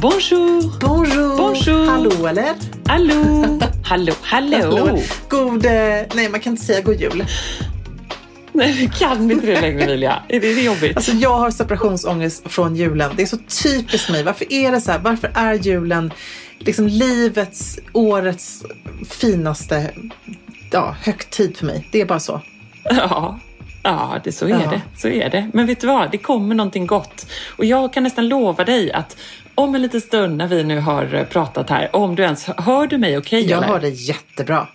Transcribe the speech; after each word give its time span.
Bonjour! 0.00 0.78
Bonjour! 0.80 1.36
Bonjour. 1.36 1.86
Hallå 1.86 2.26
eller? 2.26 2.54
Hallå! 2.88 4.12
Hallå, 4.22 4.56
hallå! 4.62 4.98
God, 5.28 5.66
eh, 5.66 5.72
nej 6.14 6.28
man 6.30 6.40
kan 6.40 6.52
inte 6.52 6.64
säga 6.64 6.80
god 6.80 7.00
jul. 7.00 7.24
Nej, 8.52 8.72
vi 8.72 8.90
kan 8.98 9.30
inte 9.30 9.46
det 9.46 9.60
längre 9.60 9.82
Emilia. 9.84 10.22
Är 10.28 10.40
det, 10.40 10.54
det 10.54 10.62
jobbigt? 10.62 10.96
Alltså 10.96 11.12
jag 11.12 11.34
har 11.38 11.50
separationsångest 11.50 12.50
från 12.50 12.76
julen. 12.76 13.10
Det 13.16 13.22
är 13.22 13.26
så 13.26 13.38
typiskt 13.62 14.10
mig. 14.10 14.22
Varför 14.22 14.52
är 14.52 14.72
det 14.72 14.80
så 14.80 14.92
här? 14.92 14.98
Varför 14.98 15.30
är 15.34 15.54
julen 15.54 16.12
liksom 16.58 16.86
livets, 16.88 17.78
årets 17.92 18.62
finaste 19.10 19.90
ja, 20.72 20.96
högtid 21.02 21.56
för 21.56 21.66
mig? 21.66 21.88
Det 21.92 22.00
är 22.00 22.06
bara 22.06 22.20
så. 22.20 22.40
Ja, 22.84 23.38
ja 23.82 24.20
det, 24.24 24.32
så 24.32 24.44
är 24.44 24.50
Ja. 24.50 24.58
det. 24.58 24.80
Så 24.96 25.08
är 25.08 25.30
det. 25.30 25.50
Men 25.54 25.66
vet 25.66 25.80
du 25.80 25.86
vad? 25.86 26.10
Det 26.10 26.18
kommer 26.18 26.54
någonting 26.54 26.86
gott. 26.86 27.26
Och 27.56 27.64
jag 27.64 27.92
kan 27.92 28.02
nästan 28.02 28.28
lova 28.28 28.64
dig 28.64 28.92
att 28.92 29.16
om 29.58 29.74
en 29.74 29.82
liten 29.82 30.00
stund 30.00 30.36
när 30.36 30.46
vi 30.46 30.64
nu 30.64 30.80
har 30.80 31.14
eh, 31.14 31.24
pratat 31.24 31.70
här, 31.70 31.96
om 31.96 32.16
du 32.16 32.22
ens 32.22 32.46
hör 32.46 32.86
du 32.86 32.98
mig 32.98 33.18
okej 33.18 33.46
Jag 33.50 33.56
eller? 33.58 33.66
har 33.68 33.80
det 33.80 33.88
jättebra. 33.88 34.68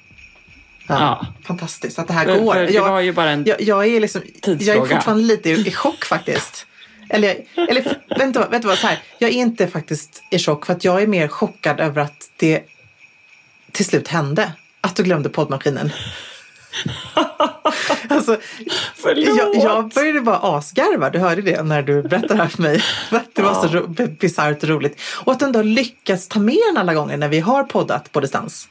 Ja, 0.87 0.99
Ja. 0.99 1.25
Fantastiskt 1.47 1.99
att 1.99 2.07
det 2.07 2.13
här 2.13 2.25
För- 2.25 2.39
går. 2.39 2.53
för 2.53 2.63
det 2.63 2.71
jag, 2.73 2.89
var 2.89 2.99
ju 3.01 3.13
bara 3.13 3.29
en 3.31 3.43
jag, 3.45 3.61
jag 3.61 3.85
är 3.87 3.99
liksom, 3.99 4.21
jag 4.25 4.35
är 4.35 4.57
tidsfråga. 4.57 4.95
fortfarande 4.95 5.23
lite 5.23 5.49
i, 5.49 5.67
i 5.67 5.71
chock 5.71 6.05
faktiskt. 6.05 6.65
Eller, 7.09 7.35
eller 7.69 7.97
vänta, 8.19 8.47
du 8.59 8.67
vad, 8.67 8.77
så 8.77 8.87
här, 8.87 8.99
jag 9.19 9.29
är 9.29 9.33
inte 9.33 9.67
faktiskt 9.67 10.23
i 10.31 10.39
chock 10.39 10.65
för 10.65 10.73
att 10.73 10.83
jag 10.83 11.01
är 11.01 11.07
mer 11.07 11.27
chockad 11.27 11.79
över 11.79 12.01
att 12.01 12.29
det 12.37 12.61
till 13.71 13.85
slut 13.85 14.07
hände. 14.07 14.51
Att 14.81 14.95
du 14.95 15.03
glömde 15.03 15.29
poddmaskinen. 15.29 15.91
alltså, 18.09 18.37
Förlåt! 18.95 19.37
jag, 19.37 19.55
jag 19.55 19.89
började 19.89 20.21
bara 20.21 20.37
asgarva, 20.57 21.09
du 21.09 21.19
hörde 21.19 21.41
det 21.41 21.63
när 21.63 21.81
du 21.81 22.01
berättade 22.01 22.33
det 22.33 22.41
här 22.43 22.49
för 22.49 22.61
mig. 22.61 22.81
Det 23.33 23.41
var 23.41 23.53
så 23.53 23.67
ro, 23.67 23.87
bisarrt 24.19 24.63
och 24.63 24.69
roligt. 24.69 25.01
Och 25.25 25.31
att 25.31 25.39
du 25.39 25.45
ändå 25.45 25.59
har 25.59 25.63
lyckats 25.63 26.27
ta 26.27 26.39
med 26.39 26.57
den 26.69 26.77
alla 26.77 26.93
gånger 26.93 27.17
när 27.17 27.27
vi 27.27 27.39
har 27.39 27.63
poddat 27.63 28.11
på 28.11 28.19
distans. 28.19 28.67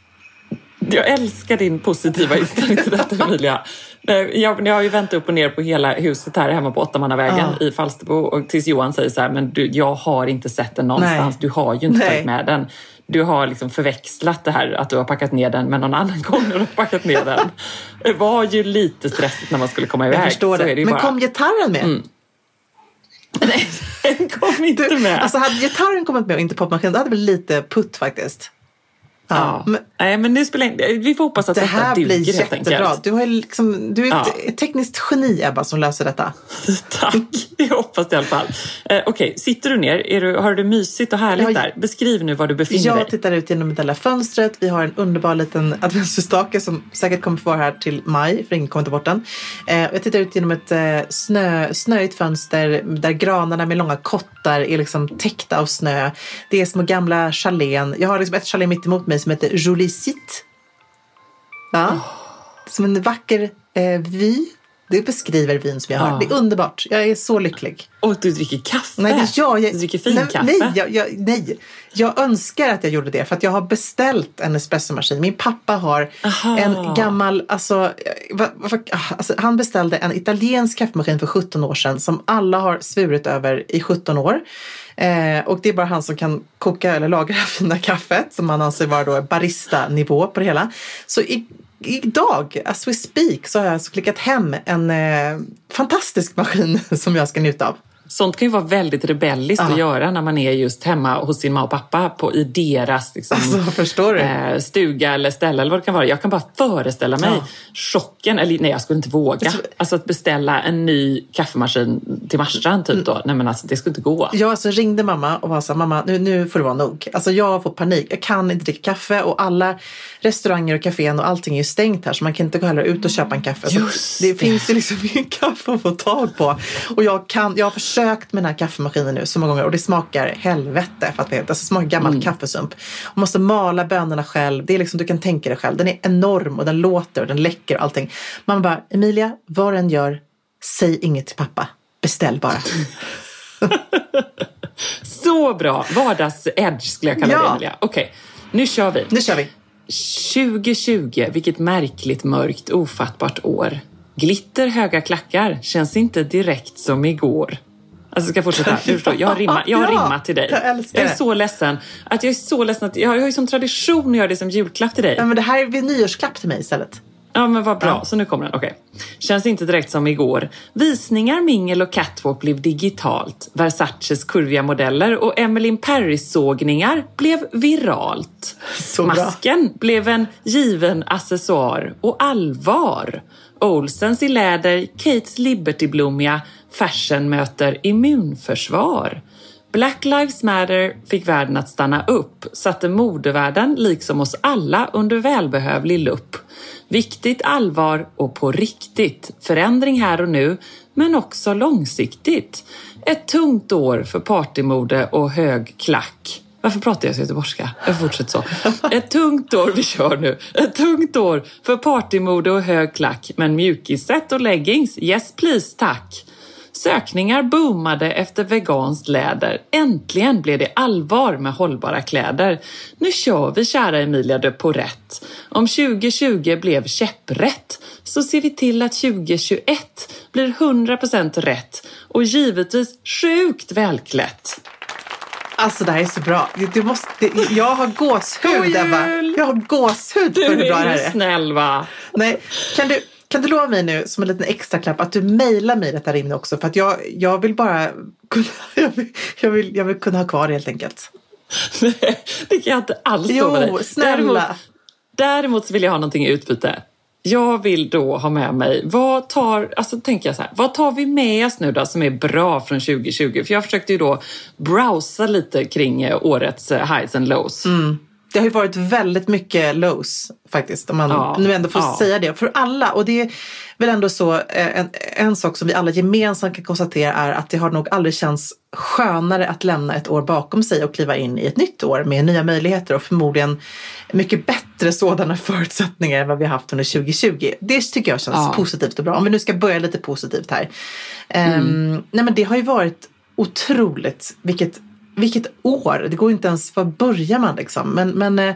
Jag 0.91 1.09
älskar 1.09 1.57
din 1.57 1.79
positiva 1.79 2.37
inställning 2.37 2.77
till 2.77 2.91
detta 2.91 3.25
Emilia. 3.25 3.61
Nej, 4.03 4.41
Jag, 4.41 4.67
jag 4.67 4.75
har 4.75 4.83
ju 4.83 4.89
vänt 4.89 5.13
upp 5.13 5.29
och 5.29 5.35
ner 5.35 5.49
på 5.49 5.61
hela 5.61 5.93
huset 5.95 6.37
här 6.37 6.51
hemma 6.51 6.71
på 6.71 6.81
Åttamannavägen 6.81 7.49
Ja. 7.61 7.67
i 7.67 7.71
Falsterbo 7.71 8.15
och 8.15 8.49
tills 8.49 8.67
Johan 8.67 8.93
säger 8.93 9.11
så 9.11 9.21
här, 9.21 9.31
men 9.31 9.51
du, 9.53 9.67
jag 9.67 9.95
har 9.95 10.27
inte 10.27 10.49
sett 10.49 10.77
den 10.77 10.89
någonstans. 10.89 11.35
Nej. 11.35 11.39
Du 11.41 11.49
har 11.49 11.75
ju 11.75 11.87
inte 11.87 11.99
Nej. 11.99 12.09
tagit 12.09 12.25
med 12.25 12.47
den. 12.47 12.67
Du 13.07 13.23
har 13.23 13.47
liksom 13.47 13.71
förväxlat 13.71 14.45
det 14.45 14.51
här 14.51 14.73
att 14.73 14.91
du 14.91 14.97
har 14.97 15.05
packat 15.05 15.33
ner 15.33 15.51
den 15.51 15.67
med 15.71 15.81
någon 15.81 15.95
annan 15.95 16.23
gång 16.29 16.43
när 16.43 16.53
du 16.53 16.59
har 16.59 16.67
packat 16.67 17.05
ner 17.05 17.25
den. 17.25 17.51
Det 18.05 18.13
var 18.13 18.45
ju 18.45 18.63
lite 18.63 19.11
stressigt 19.11 19.51
när 19.51 19.59
man 19.59 19.69
skulle 19.69 19.87
komma 19.87 20.07
iväg. 20.07 20.19
Jag 20.19 20.25
förstår 20.25 20.59
det. 20.59 20.75
Det 20.75 20.85
Men 20.85 20.95
bara. 20.95 21.01
kom 21.01 21.19
gitarren 21.21 21.73
med? 21.73 22.03
Nej, 23.41 23.69
den 24.19 24.29
kom 24.29 24.65
inte 24.65 24.89
Du, 24.89 24.99
med. 24.99 25.23
Alltså 25.23 25.39
hade 25.39 25.55
gitarren 25.55 26.05
kommit 26.05 26.27
med 26.27 26.35
och 26.35 26.41
inte 26.41 26.55
popmaskinen, 26.55 26.93
då 26.93 26.99
hade 26.99 27.11
det 27.11 27.17
blivit 27.17 27.41
lite 27.41 27.63
putt 27.63 27.97
faktiskt. 27.97 28.51
Ja, 29.37 29.65
men 29.67 29.81
Nej, 30.01 30.19
men 30.19 30.35
nu 30.35 30.45
spelar 30.45 30.67
inte, 30.67 30.87
vi 30.93 31.15
får 31.15 31.25
hoppas 31.25 31.49
att 31.49 31.55
det 31.55 31.61
detta 31.61 31.73
här 31.77 31.95
duger 31.95 32.07
blir 32.07 32.35
jättebra. 32.35 32.97
Du, 33.03 33.11
har 33.11 33.27
liksom, 33.27 33.95
du 33.95 34.03
är 34.03 34.07
ett 34.07 34.29
Ja. 34.47 34.53
tekniskt 34.61 35.03
geni 35.11 35.43
Ebba 35.43 35.65
som 35.65 35.79
löser 35.81 36.05
detta. 36.05 36.33
Tack, 37.01 37.15
jag 37.57 37.77
hoppas 37.77 38.09
det 38.09 38.15
i 38.15 38.17
alla 38.17 38.27
fall. 38.27 38.47
Eh, 38.85 39.01
Okej, 39.07 39.35
sitter 39.37 39.71
du 39.71 39.77
ner? 39.77 40.07
Är 40.07 40.21
du, 40.21 40.37
har 40.37 40.51
du 40.55 40.63
det 40.63 40.69
mysigt 40.69 41.13
och 41.13 41.19
härligt 41.19 41.47
Ja, 41.49 41.53
där? 41.53 41.73
Beskriv 41.77 42.25
nu 42.25 42.35
var 42.35 42.47
du 42.47 42.55
befinner 42.55 42.91
dig. 42.91 42.99
Jag 42.99 43.09
tittar 43.09 43.33
ut 43.33 43.51
genom 43.51 43.75
det 43.75 43.83
lilla 43.83 43.95
fönstret. 43.95 44.53
Vi 44.61 44.69
har 44.69 44.85
en 44.85 44.93
underbar 44.97 45.35
liten 45.35 45.75
adventsljusstake 45.81 46.61
som 46.61 46.83
säkert 46.93 47.21
kommer 47.23 47.37
få 47.37 47.51
vara 47.51 47.59
här 47.61 47.73
till 47.73 48.03
maj, 48.05 48.45
för 48.49 48.57
ingen 48.57 48.69
kommer 48.69 48.85
ta 48.85 48.91
bort 48.91 49.05
den. 49.05 49.25
Eh, 49.69 49.77
jag 49.79 50.03
tittar 50.03 50.19
ut 50.19 50.35
genom 50.35 50.51
ett 50.51 50.73
eh, 50.73 50.79
snö, 51.09 51.75
snöigt 51.75 52.15
fönster 52.15 52.83
där 52.85 53.11
granarna 53.13 53.67
med 53.67 53.77
långa 53.77 53.97
kottar 53.97 54.61
är 54.61 54.79
liksom 54.79 55.09
täckta 55.09 55.59
av 55.59 55.67
snö. 55.67 56.11
Det 56.51 56.61
är 56.61 56.67
små 56.67 56.83
gamla 56.83 57.33
chalén. 57.33 57.95
Jag 57.99 58.09
har 58.09 58.19
liksom 58.19 58.35
ett 58.35 58.47
chalé 58.47 58.67
mitt 58.67 58.87
emot 58.87 59.07
mig 59.07 59.19
som 59.23 59.35
heter 59.35 59.55
Jolicit. 59.55 60.45
Ja. 61.73 62.01
Som 62.67 62.85
en 62.85 63.03
vacker 63.03 63.51
eh, 63.75 64.01
vy. 64.01 64.35
Det 64.89 65.07
beskriver 65.07 65.59
vyn 65.59 65.81
som 65.81 65.93
jag 65.93 66.01
har. 66.01 66.09
Ja. 66.09 66.19
Det 66.19 66.35
är 66.35 66.39
underbart. 66.39 66.87
Jag 66.91 67.03
är 67.03 67.15
så 67.15 67.39
lycklig. 67.39 67.89
Och 68.01 68.17
du 68.21 68.33
dricker 68.33 68.61
kaffe? 68.65 69.03
Nej, 69.03 69.29
jag, 69.37 69.61
jag, 69.61 69.73
du 69.73 69.79
dricker 69.79 70.01
nej, 70.05 70.17
finkaffe? 70.17 70.45
nej, 70.45 70.73
jag, 70.75 70.91
jag, 70.95 71.19
nej, 71.19 71.59
jag 71.93 72.19
önskar 72.19 72.69
att 72.69 72.85
jag 72.85 72.93
gjorde 72.93 73.11
det 73.11 73.25
för 73.25 73.37
att 73.37 73.43
jag 73.43 73.51
har 73.51 73.61
beställt 73.61 74.41
en 74.41 74.57
espressomaskin. 74.57 75.21
Min 75.21 75.35
pappa 75.35 75.73
har 75.73 76.11
Aha. 76.25 76.59
en 76.59 76.95
gammal, 76.95 77.45
alltså, 77.49 77.93
va, 78.31 78.49
va, 78.55 78.79
alltså, 79.11 79.35
han 79.39 79.57
beställde 79.57 79.97
en 79.97 80.13
italiensk 80.13 80.79
kaffemaskin 80.79 81.19
för 81.19 81.27
17 81.27 81.65
år 81.65 81.75
sedan 81.75 82.01
som 82.01 82.23
alla 82.25 82.59
har 82.59 82.79
svurit 82.81 83.27
över 83.27 83.65
i 83.69 83.81
17 83.81 84.19
år. 84.19 84.41
Eh, 84.97 85.41
och 85.47 85.61
det 85.63 85.69
är 85.69 85.73
bara 85.73 85.87
han 85.87 86.03
som 86.03 86.17
kan 86.17 86.45
koka 86.59 86.95
eller 86.95 87.09
laga 87.09 87.27
det 87.35 87.41
här 87.41 87.47
fina 87.47 87.79
kaffet 87.79 88.27
som 88.31 88.49
han 88.49 88.63
anser 88.63 88.87
vara 88.87 89.05
då 89.05 89.23
barista-nivå 89.23 90.27
på 90.27 90.41
det 90.41 90.47
hela. 90.47 90.71
Så 91.07 91.21
i, 91.21 91.47
idag, 91.87 92.63
as 92.65 92.89
we 92.89 92.95
speak, 92.95 93.47
så 93.47 93.59
har 93.59 93.67
jag 93.67 93.75
alltså 93.75 93.91
klickat 93.91 94.19
hem 94.19 94.57
en 94.65 94.91
eh, 94.91 95.39
fantastisk 95.73 96.37
maskin 96.37 96.81
som 96.93 97.17
jag 97.17 97.29
ska 97.29 97.41
njuta 97.41 97.69
av. 97.69 97.77
Sånt 98.13 98.37
kan 98.37 98.47
ju 98.49 98.53
vara 98.53 98.63
väldigt 98.63 99.05
rebelliskt 99.05 99.65
Ja. 99.67 99.73
att 99.73 99.79
göra 99.79 100.11
när 100.11 100.23
man 100.23 100.39
är 100.39 100.53
just 100.53 100.85
hemma 100.85 101.25
hos 101.25 101.41
sin 101.41 101.53
mamma 101.53 101.65
och 101.65 101.71
pappa 101.71 102.09
på, 102.11 102.35
i 102.35 102.45
deras 102.45 103.15
liksom, 103.15 103.37
Alltså, 103.37 104.17
eh, 104.17 104.59
stuga 104.59 105.15
eller 105.15 105.31
ställe 105.31 105.63
eller 105.63 105.71
vad 105.71 105.81
det 105.81 105.85
kan 105.85 105.95
vara. 105.95 106.07
Jag 106.07 106.23
kan 106.23 106.31
bara 106.31 106.43
föreställa 106.59 107.19
mig 107.19 107.31
Ja. 107.35 107.47
chocken, 107.75 108.39
eller 108.39 108.59
nej 108.59 108.71
jag 108.71 108.81
skulle 108.81 108.97
inte 108.97 109.09
våga. 109.09 109.51
tror- 109.51 109.63
Alltså 109.77 109.95
att 109.97 110.05
beställa 110.05 110.63
en 110.63 110.87
ny 110.87 111.25
kaffemaskin 111.33 112.21
till 112.29 112.39
Marstrand 112.39 112.85
typ 112.87 113.05
då. 113.05 113.23
Nej 113.25 113.35
men 113.37 113.49
alltså 113.49 113.67
det 113.67 113.77
skulle 113.77 113.91
inte 113.91 114.01
gå. 114.01 114.31
Jag 114.33 114.51
alltså 114.51 114.71
ringde 114.71 115.03
mamma 115.03 115.37
och 115.37 115.49
var 115.49 115.61
så 115.61 115.73
här, 115.73 115.79
mamma 115.79 116.03
nu, 116.07 116.19
nu 116.19 116.49
får 116.49 116.59
det 116.59 116.65
vara 116.65 116.75
nog. 116.75 117.09
Alltså 117.13 117.31
jag 117.31 117.63
får 117.63 117.71
panik. 117.71 118.07
Jag 118.11 118.23
kan 118.23 118.51
inte 118.51 118.65
dricka 118.65 118.93
kaffe 118.93 119.23
och 119.23 119.43
alla 119.43 119.79
restauranger 120.21 120.75
och 120.75 120.83
kaféer 120.83 121.19
och 121.19 121.27
allting 121.27 121.55
är 121.55 121.59
ju 121.59 121.65
stängt 121.65 122.05
här 122.07 122.13
så 122.13 122.25
man 122.25 122.35
kan 122.35 122.47
inte 122.47 122.59
gå 122.59 122.67
heller 122.67 122.83
ut 122.83 123.05
och 123.05 123.11
köpa 123.11 123.35
en 123.35 123.43
kaffe. 123.43 123.69
Så 123.71 123.79
Just 123.79 124.21
det, 124.21 124.33
det. 124.33 124.39
finns 124.39 124.71
ju 124.71 124.75
liksom 124.75 124.97
ingen 125.15 125.25
kaffe 125.31 125.73
att 125.73 125.83
få 125.83 125.91
tag 125.91 126.37
på. 126.37 126.57
Och 126.97 127.05
jag, 127.05 127.27
kan, 127.29 127.55
jag 127.57 127.67
har 127.67 127.71
försökt 127.71 128.02
med 128.07 128.43
den 128.43 128.45
här 128.45 128.59
kaffemaskinen 128.59 129.15
nu 129.15 129.27
så 129.27 129.39
många 129.39 129.53
gånger 129.53 129.65
och 129.65 129.71
det 129.71 129.79
smakar 129.79 130.27
helvete. 130.29 131.13
För 131.17 131.23
att 131.23 131.31
det, 131.31 131.39
alltså, 131.39 131.53
det 131.53 131.57
smakar 131.67 131.87
gammal 131.89 132.23
kaffesump. 132.23 132.75
Och 133.05 133.19
måste 133.19 133.39
mala 133.39 133.85
bönorna 133.85 134.25
själv. 134.25 134.67
Det 134.67 134.75
är 134.75 134.79
liksom, 134.79 134.99
du 134.99 135.05
kan 135.05 135.19
tänka 135.19 135.49
dig 135.49 135.59
själv. 135.59 135.77
Den 135.77 135.89
är 135.89 135.99
enorm 136.03 136.59
och 136.59 136.65
den 136.65 136.77
låter 136.81 137.21
och 137.21 137.27
den 137.27 137.43
läcker 137.43 137.77
och 137.77 137.83
allting. 137.83 138.11
Mamma 138.45 138.61
bara, 138.61 138.81
Emilia, 138.91 139.37
vad 139.47 139.75
den 139.75 139.89
gör, 139.89 140.21
säg 140.79 140.99
inget 141.03 141.27
till 141.27 141.37
pappa. 141.37 141.69
Beställ 142.03 142.39
bara. 142.39 142.59
Så 145.03 145.55
bra! 145.55 145.87
Vardags-edge 145.95 146.81
skulle 146.81 147.13
jag 147.13 147.21
kalla 147.21 147.33
Ja. 147.33 147.43
det 147.43 147.49
Emilia. 147.49 147.77
Okej, 147.81 148.13
nu 148.51 148.67
kör 148.67 148.91
vi. 148.91 149.05
Nu 149.11 149.21
kör 149.21 149.37
vi. 149.37 149.49
2020, 150.35 151.27
vilket 151.33 151.59
märkligt 151.59 152.25
mörkt 152.25 152.71
ofattbart 152.71 153.39
år. 153.43 153.79
Glitter 154.17 154.67
höga 154.69 155.01
klackar 155.01 155.59
känns 155.63 155.97
inte 155.97 156.23
direkt 156.25 156.79
som 156.79 157.05
igår. 157.05 157.57
Alltså 158.13 158.31
ska 158.31 158.39
jag 158.39 158.45
fortsätta? 158.45 158.79
Du 158.85 158.93
förstår, 158.93 159.15
jag 159.19 159.29
har 159.29 159.35
rimmat, 159.37 159.63
jag 159.67 159.79
har 159.83 159.89
rimmat 159.89 160.25
till 160.25 160.35
dig. 160.35 160.49
jag 160.51 160.67
älskar 160.69 161.01
är 161.01 161.05
det. 161.05 161.17
så 161.17 161.35
ledsen. 161.35 161.77
Att 162.05 162.23
jag 162.23 162.31
är 162.31 162.35
så 162.35 162.65
ledsen 162.65 162.89
att 162.89 162.97
jag 162.97 163.09
har 163.09 163.15
jag 163.15 163.23
har 163.23 163.27
ju 163.27 163.33
som 163.33 163.47
tradition 163.47 164.11
att 164.11 164.17
göra 164.17 164.29
det 164.29 164.37
som 164.37 164.51
julklapp 164.51 164.95
till 164.95 165.05
dig. 165.05 165.15
Ja, 165.19 165.25
men 165.25 165.37
det 165.37 165.43
här 165.43 165.59
är 165.63 165.67
vid 165.67 165.85
nyårsklapp 165.85 166.35
till 166.35 166.49
mig 166.49 166.61
istället. 166.61 167.01
Ja, 167.33 167.47
men 167.49 167.63
vad 167.63 167.79
bra. 167.79 167.89
Ja. 167.89 168.05
Så 168.05 168.17
nu 168.17 168.25
kommer 168.25 168.45
den. 168.45 168.55
Okej. 168.55 168.75
Känns 169.19 169.47
inte 169.47 169.65
direkt 169.65 169.91
som 169.91 170.07
igår. 170.07 170.49
Visningar, 170.73 171.41
mingel 171.41 171.83
och 171.83 171.93
catwalk 171.93 172.41
blev 172.41 172.61
digitalt. 172.61 173.51
Versaces 173.53 174.25
kurviga 174.25 174.63
modeller 174.63 175.25
och 175.25 175.39
Emmeline 175.39 175.77
Perry-sågningar 175.77 177.05
blev 177.17 177.39
viralt. 177.53 178.57
Så 178.75 179.05
bra. 179.05 179.15
Masken 179.15 179.73
blev 179.81 180.09
en 180.09 180.27
given 180.45 181.05
accessoar 181.07 181.95
och 182.01 182.17
allvar. 182.23 183.23
Olsens 183.59 184.23
i 184.23 184.29
läder, 184.29 184.87
Kates 184.97 185.39
Liberty-blommiga 185.39 186.41
fashion 186.73 187.29
möter 187.29 187.79
immunförsvar. 187.83 189.23
Black 189.73 190.05
Lives 190.05 190.43
Matter 190.43 190.97
fick 191.07 191.29
världen 191.29 191.57
att 191.57 191.69
stanna 191.69 192.05
upp, 192.07 192.45
satte 192.53 192.89
modevärlden, 192.89 193.75
liksom 193.79 194.21
oss 194.21 194.37
alla, 194.41 194.91
under 194.93 195.17
välbehövlig 195.17 195.99
lupp. 195.99 196.37
Viktigt 196.89 197.43
allvar 197.45 198.09
och 198.17 198.35
på 198.35 198.53
riktigt. 198.53 199.31
Förändring 199.41 200.01
här 200.01 200.21
och 200.21 200.29
nu, 200.29 200.57
men 200.95 201.15
också 201.15 201.55
långsiktigt. 201.55 202.65
Ett 203.07 203.29
tungt 203.29 203.73
år 203.73 204.03
för 204.03 204.21
partymode 204.21 205.07
och 205.07 205.31
hög 205.31 205.75
klack. 205.79 206.43
Varför 206.61 206.81
pratar 206.81 207.09
jag 207.09 207.15
så 207.15 207.21
göteborgska? 207.21 207.71
Jag 207.87 208.01
fortsätter 208.01 208.31
så. 208.31 208.45
Ett 208.89 209.11
tungt 209.11 209.55
år, 209.55 209.73
vi 209.77 209.83
kör 209.83 210.17
nu. 210.17 210.39
Ett 210.55 210.75
tungt 210.75 211.17
år 211.17 211.45
för 211.63 211.77
partymode 211.77 212.51
och 212.51 212.63
hög 212.63 212.95
klack, 212.95 213.31
men 213.37 213.57
mjukisset 213.57 214.33
och 214.33 214.41
leggings, 214.41 214.99
yes 214.99 215.33
please, 215.37 215.77
tack. 215.79 216.25
Sökningar 216.83 217.43
boomade 217.43 218.13
efter 218.13 218.45
veganskt 218.45 219.09
läder. 219.09 219.63
Äntligen 219.71 220.43
blev 220.43 220.59
det 220.59 220.73
allvar 220.77 221.37
med 221.37 221.53
hållbara 221.53 222.01
kläder. 222.01 222.61
Nu 222.99 223.13
kör 223.13 223.53
vi 223.57 223.65
kära 223.65 224.01
Emilia 224.01 224.39
de 224.39 224.51
på 224.51 224.73
rätt. 224.73 225.25
Om 225.49 225.67
2020 225.67 226.59
blev 226.61 226.87
käpprätt 226.87 227.83
så 228.03 228.23
ser 228.23 228.41
vi 228.41 228.51
till 228.51 228.83
att 228.83 228.93
2021 228.93 230.13
blir 230.33 230.49
100% 230.49 231.41
rätt 231.41 231.87
och 232.09 232.25
givetvis 232.25 232.99
sjukt 233.05 233.73
välklätt. 233.73 234.61
Alltså 235.57 235.85
det 235.85 235.93
här 235.93 236.01
är 236.01 236.05
så 236.05 236.21
bra. 236.21 236.51
Du 236.75 236.83
måste, 236.83 237.31
jag 237.51 237.75
har 237.75 237.87
gåshud 237.87 238.77
Ebba. 238.77 239.07
Jag 239.37 239.47
har 239.47 239.67
gåshud 239.67 240.33
Du 240.33 240.45
för 240.45 240.57
hur 240.57 240.57
bra 240.57 240.67
det 240.67 240.75
här 240.75 240.87
är 240.87 240.99
ju 240.99 241.05
är. 241.05 241.11
snäll 241.11 241.53
va? 241.53 241.87
Nej, 242.13 242.41
kan 242.77 242.89
du, 242.89 243.01
kan 243.33 243.43
du 243.43 243.49
lova 243.49 243.69
mig 243.69 243.83
nu 243.83 244.03
som 244.07 244.23
en 244.23 244.29
liten 244.29 244.47
extra 244.47 244.79
klapp 244.79 245.01
att 245.01 245.13
du 245.13 245.23
mejlar 245.23 245.77
mig 245.77 245.93
detta 245.93 246.13
rim 246.13 246.33
också 246.33 246.57
för 246.57 246.67
att 246.67 246.77
jag, 246.77 246.97
jag 247.17 247.43
vill 247.43 247.55
bara 247.55 247.91
kunna, 248.31 248.47
jag 248.75 248.91
vill, 248.97 249.13
jag, 249.41 249.51
vill, 249.51 249.77
jag 249.77 249.85
vill 249.85 250.01
kunna 250.01 250.19
ha 250.19 250.27
kvar 250.27 250.49
det 250.49 250.55
helt 250.55 250.69
enkelt. 250.69 251.11
Nej, 251.83 251.95
det 252.49 252.59
kan 252.59 252.71
jag 252.71 252.79
inte 252.79 252.99
alls 253.05 253.31
lova 253.31 253.61
dig. 253.61 253.69
Jo, 253.73 253.79
snälla. 253.83 254.17
Däremot, 254.17 254.57
däremot 255.17 255.67
så 255.67 255.73
vill 255.73 255.83
jag 255.83 255.91
ha 255.91 255.99
någonting 255.99 256.27
i 256.27 256.31
utbyte. 256.31 256.83
Jag 257.23 257.63
vill 257.63 257.91
då 257.91 258.17
ha 258.17 258.31
med 258.31 258.55
mig, 258.55 258.83
vad 258.85 259.29
tar, 259.29 259.75
alltså 259.77 260.01
tänker 260.01 260.29
jag 260.29 260.37
så 260.37 260.43
här, 260.43 260.51
vad 260.55 260.75
tar 260.75 260.93
vi 260.93 261.07
med 261.07 261.47
oss 261.47 261.61
nu 261.61 261.73
då 261.73 261.87
som 261.87 262.03
är 262.03 262.11
bra 262.11 262.61
från 262.61 262.81
2020? 262.81 263.43
För 263.47 263.55
jag 263.55 263.65
försökte 263.65 263.93
ju 263.93 263.99
då 263.99 264.23
browsa 264.57 265.27
lite 265.27 265.65
kring 265.65 266.03
eh, 266.03 266.19
årets 266.23 266.73
eh, 266.73 266.95
highs 266.95 267.15
and 267.15 267.29
lows. 267.29 267.67
Det 268.33 268.39
har 268.39 268.45
ju 268.47 268.51
varit 268.51 268.77
väldigt 268.77 269.29
mycket 269.29 269.77
lows 269.77 270.31
faktiskt, 270.49 270.91
om 270.91 270.97
man 270.97 271.11
Ja, 271.11 271.37
nu 271.39 271.53
ändå 271.53 271.69
får 271.69 271.83
ja. 271.83 271.97
säga 271.99 272.19
det. 272.19 272.39
För 272.39 272.51
alla, 272.55 272.93
och 272.93 273.05
det 273.05 273.21
är 273.21 273.33
väl 273.79 273.89
ändå 273.89 274.09
så, 274.09 274.35
eh, 274.35 274.79
en, 274.81 274.89
en 275.17 275.37
sak 275.37 275.57
som 275.57 275.69
vi 275.69 275.75
alla 275.75 275.91
gemensamt 275.91 276.55
kan 276.55 276.65
konstatera 276.65 277.13
är 277.13 277.33
att 277.33 277.51
det 277.51 277.57
har 277.57 277.71
nog 277.71 277.89
aldrig 277.91 278.15
känts 278.15 278.53
skönare 278.77 279.49
att 279.49 279.65
lämna 279.65 279.95
ett 279.95 280.09
år 280.09 280.23
bakom 280.23 280.63
sig 280.63 280.85
och 280.85 280.95
kliva 280.95 281.17
in 281.17 281.39
i 281.39 281.47
ett 281.47 281.57
nytt 281.57 281.83
år 281.85 282.05
med 282.05 282.25
nya 282.25 282.45
möjligheter 282.45 282.95
och 282.95 283.03
förmodligen 283.03 283.61
mycket 284.13 284.47
bättre 284.47 284.93
sådana 284.93 285.37
förutsättningar 285.53 286.21
än 286.21 286.29
vad 286.29 286.39
vi 286.39 286.45
har 286.45 286.53
haft 286.53 286.73
under 286.73 286.85
2020. 286.93 287.53
Det 287.61 287.81
tycker 287.81 288.11
jag 288.11 288.21
känns 288.21 288.37
Ja. 288.37 288.53
positivt 288.57 288.99
och 288.99 289.05
bra. 289.05 289.15
Om 289.17 289.25
vi 289.25 289.31
nu 289.31 289.39
ska 289.39 289.53
börja 289.55 289.79
lite 289.79 289.99
positivt 289.99 290.51
här. 290.51 290.71
Ehm, 291.29 292.03
nej 292.11 292.25
men 292.25 292.35
det 292.35 292.43
har 292.43 292.57
ju 292.57 292.63
varit 292.63 293.09
otroligt, 293.37 294.37
vilket, 294.43 294.81
vilket 295.15 295.47
år. 295.63 296.07
Det 296.11 296.17
går 296.17 296.31
inte 296.31 296.49
ens, 296.49 296.77
var 296.77 296.85
börjar 296.85 297.39
man 297.39 297.57
liksom? 297.57 297.91
Men, 297.91 298.11
men 298.11 298.39
eh, 298.39 298.55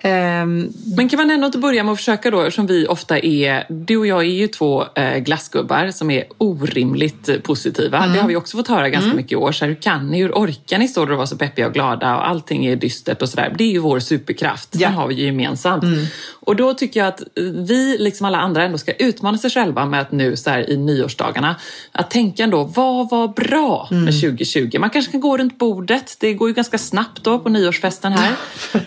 ehm, 0.00 0.72
Men 0.96 1.08
kan 1.08 1.16
man 1.16 1.30
ändå 1.30 1.46
inte 1.46 1.58
börja 1.58 1.84
med 1.84 1.92
att 1.92 1.98
försöka 1.98 2.30
då, 2.30 2.50
som 2.50 2.66
vi 2.66 2.86
ofta 2.86 3.18
är, 3.18 3.64
du 3.68 3.96
och 3.96 4.06
jag 4.06 4.20
är 4.20 4.24
ju 4.24 4.46
två 4.48 4.84
eh, 4.94 5.18
glassgubbar 5.18 5.90
som 5.90 6.10
är 6.10 6.24
orimligt 6.38 7.28
eh, 7.28 7.36
positiva. 7.36 7.98
Mm. 7.98 8.12
Det 8.12 8.20
har 8.20 8.28
vi 8.28 8.36
också 8.36 8.56
fått 8.56 8.68
höra 8.68 8.88
ganska 8.88 9.14
mycket 9.14 9.32
i 9.32 9.36
år. 9.36 9.52
Så 9.52 9.64
här, 9.64 9.72
hur 9.72 9.82
kan 9.82 10.06
ni, 10.08 10.18
hur 10.22 10.32
orkar 10.32 10.78
ni 10.78 10.88
stå 10.88 11.04
där 11.04 11.10
och 11.12 11.16
vara 11.16 11.26
så 11.26 11.36
peppiga 11.36 11.66
och 11.66 11.72
glada 11.74 12.16
och 12.16 12.28
allting 12.28 12.66
är 12.66 12.76
dystert 12.76 13.22
och 13.22 13.28
sådär. 13.28 13.54
Det 13.58 13.64
är 13.64 13.72
ju 13.72 13.78
vår 13.78 14.00
superkraft, 14.00 14.68
Ja. 14.72 14.78
Mm. 14.86 14.90
den 14.92 15.00
har 15.00 15.08
vi 15.08 15.14
ju 15.14 15.24
gemensamt. 15.26 15.84
Och 16.40 16.56
då 16.56 16.74
tycker 16.74 17.00
jag 17.00 17.06
att 17.08 17.20
eh, 17.20 17.26
vi, 17.44 17.96
liksom 17.98 18.26
alla 18.26 18.38
andra, 18.38 18.64
ändå 18.64 18.78
ska 18.78 18.92
utmana 18.92 19.38
sig 19.38 19.50
själva 19.50 19.86
med 19.86 20.00
att 20.00 20.12
nu 20.12 20.36
så 20.36 20.50
här, 20.50 20.70
i 20.70 20.76
nyårsdagarna, 20.76 21.56
att 21.92 22.10
tänka 22.10 22.42
ändå, 22.44 22.64
vad 22.64 23.10
var 23.10 23.28
bra 23.28 23.88
Mm. 23.90 24.04
med 24.04 24.20
2020? 24.20 24.78
Man 24.78 24.90
kanske 24.90 25.12
kan 25.12 25.20
gå 25.20 25.36
runt 25.36 25.58
bordet, 25.58 26.16
det 26.20 26.34
går 26.34 26.48
ju 26.48 26.54
ganska 26.54 26.78
snabbt 26.78 27.24
då 27.24 27.38
på 27.38 27.48
nyårsfesten 27.48 28.12
här. 28.12 28.32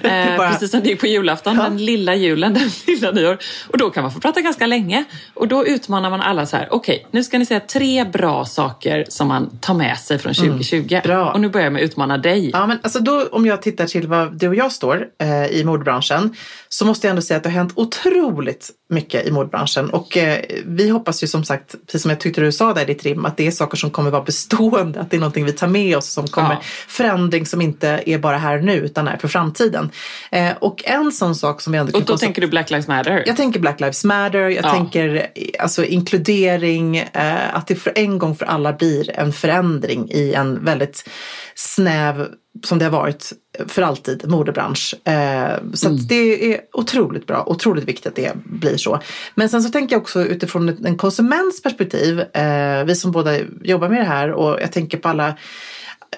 Eh, 0.04 0.38
precis 0.50 0.71
som 0.71 0.80
det 0.80 0.89
gick 0.89 1.02
på 1.03 1.07
julafton, 1.07 1.55
Ja. 1.55 1.63
den 1.63 1.77
lilla 1.85 2.15
julen, 2.15 2.53
den 2.59 2.69
lilla 2.88 3.11
nyår. 3.11 3.38
Och 3.69 3.77
då 3.77 3.89
kan 3.89 4.03
man 4.03 4.11
få 4.11 4.19
prata 4.19 4.41
ganska 4.41 4.67
länge. 4.67 5.03
Och 5.33 5.47
då 5.47 5.65
utmanar 5.67 6.09
man 6.09 6.21
alla 6.21 6.45
så 6.45 6.57
här, 6.57 6.67
okej, 6.71 7.07
nu 7.11 7.23
ska 7.23 7.38
ni 7.38 7.45
säga 7.45 7.59
tre 7.59 8.03
bra 8.05 8.45
saker 8.45 9.05
som 9.09 9.27
man 9.27 9.57
tar 9.57 9.73
med 9.73 9.97
sig 9.97 10.19
från 10.19 10.33
2020. 10.33 10.88
Mm. 10.94 11.01
bra. 11.03 11.31
Och 11.31 11.41
nu 11.41 11.50
börjar 11.50 11.65
jag 11.65 11.73
med 11.73 11.79
att 11.83 11.89
utmana 11.89 12.17
dig. 12.17 12.50
Ja, 12.53 12.67
men 12.67 12.79
alltså 12.83 13.00
då, 13.00 13.27
om 13.31 13.45
jag 13.45 13.61
tittar 13.61 13.85
till 13.88 14.07
vad 14.07 14.39
du 14.39 14.47
och 14.47 14.55
jag 14.55 14.71
står 14.71 15.07
eh, 15.21 15.45
i 15.45 15.63
modebranschen 15.63 16.35
så 16.69 16.85
måste 16.85 17.07
jag 17.07 17.09
ändå 17.09 17.21
säga 17.21 17.38
att 17.38 17.44
det 17.44 17.50
har 17.50 17.57
hänt 17.57 17.73
otroligt 17.75 18.69
mycket 18.89 19.27
i 19.27 19.31
modebranschen. 19.31 19.89
Och 19.89 20.17
eh, 20.17 20.39
vi 20.65 20.89
hoppas 20.89 21.23
ju 21.23 21.27
som 21.27 21.44
sagt, 21.44 21.75
precis 21.85 22.01
som 22.01 22.11
jag 22.11 22.19
tyckte 22.19 22.41
du 22.41 22.51
sa 22.51 22.73
där 22.73 22.81
i 22.81 22.85
ditt 22.85 23.03
rim, 23.03 23.25
att 23.25 23.38
det 23.38 23.47
är 23.47 23.51
saker 23.51 23.77
som 23.77 23.89
kommer 23.91 24.09
vara 24.11 24.23
bestående, 24.23 25.00
att 25.00 25.11
det 25.11 25.17
är 25.17 25.19
någonting 25.19 25.45
vi 25.45 25.51
tar 25.53 25.67
med 25.67 25.97
oss 25.97 26.07
som 26.09 26.27
kommer 26.27 26.53
Ja. 26.53 26.59
förändring 26.88 27.45
som 27.45 27.61
inte 27.61 28.03
är 28.05 28.17
bara 28.17 28.38
här 28.38 28.57
nu 28.59 28.73
utan 28.73 29.07
är 29.07 29.17
för 29.17 29.27
framtiden. 29.27 29.89
Eh, 30.31 30.51
och 30.59 30.83
en 30.93 31.11
sån 31.11 31.35
sak 31.35 31.61
som 31.61 31.73
vi 31.73 31.79
ändå 31.79 31.91
kan 31.91 32.01
Och 32.01 32.07
då 32.07 32.17
tänker 32.17 32.41
du 32.41 32.47
Black 32.47 32.69
Lives 32.71 32.87
Matter? 32.87 33.23
jag 33.27 33.37
tänker 33.37 33.59
Black 33.59 33.79
Lives 33.79 34.03
Matter, 34.03 34.39
jag 34.49 34.65
Ja. 34.65 34.71
tänker 34.71 35.27
alltså, 35.59 35.85
inkludering, 35.85 36.97
eh, 36.97 37.55
att 37.55 37.67
det 37.67 37.75
för 37.75 37.93
en 37.95 38.19
gång 38.19 38.35
för 38.35 38.45
alla 38.45 38.73
blir 38.73 39.19
en 39.19 39.33
förändring 39.33 40.09
i 40.11 40.33
en 40.33 40.65
väldigt 40.65 41.09
snäv, 41.55 42.27
som 42.63 42.79
det 42.79 42.85
har 42.85 42.91
varit 42.91 43.31
för 43.67 43.81
alltid, 43.81 44.27
modebransch. 44.29 44.95
Eh, 45.07 45.57
så 45.73 45.87
att 45.87 46.09
det 46.09 46.53
är 46.53 46.59
otroligt 46.73 47.27
bra, 47.27 47.43
otroligt 47.47 47.83
viktigt 47.83 48.07
att 48.07 48.15
det 48.15 48.31
blir 48.45 48.77
så. 48.77 48.99
Men 49.35 49.49
sen 49.49 49.63
så 49.63 49.69
tänker 49.69 49.95
jag 49.95 50.01
också 50.01 50.25
utifrån 50.25 50.85
en 50.85 50.97
konsuments 50.97 51.61
perspektiv, 51.61 52.19
eh, 52.19 52.83
vi 52.85 52.95
som 52.95 53.11
båda 53.11 53.37
jobbar 53.63 53.89
med 53.89 53.97
det 53.97 54.05
här 54.07 54.31
och 54.31 54.61
jag 54.61 54.71
tänker 54.71 54.97
på 54.97 55.09
alla 55.09 55.33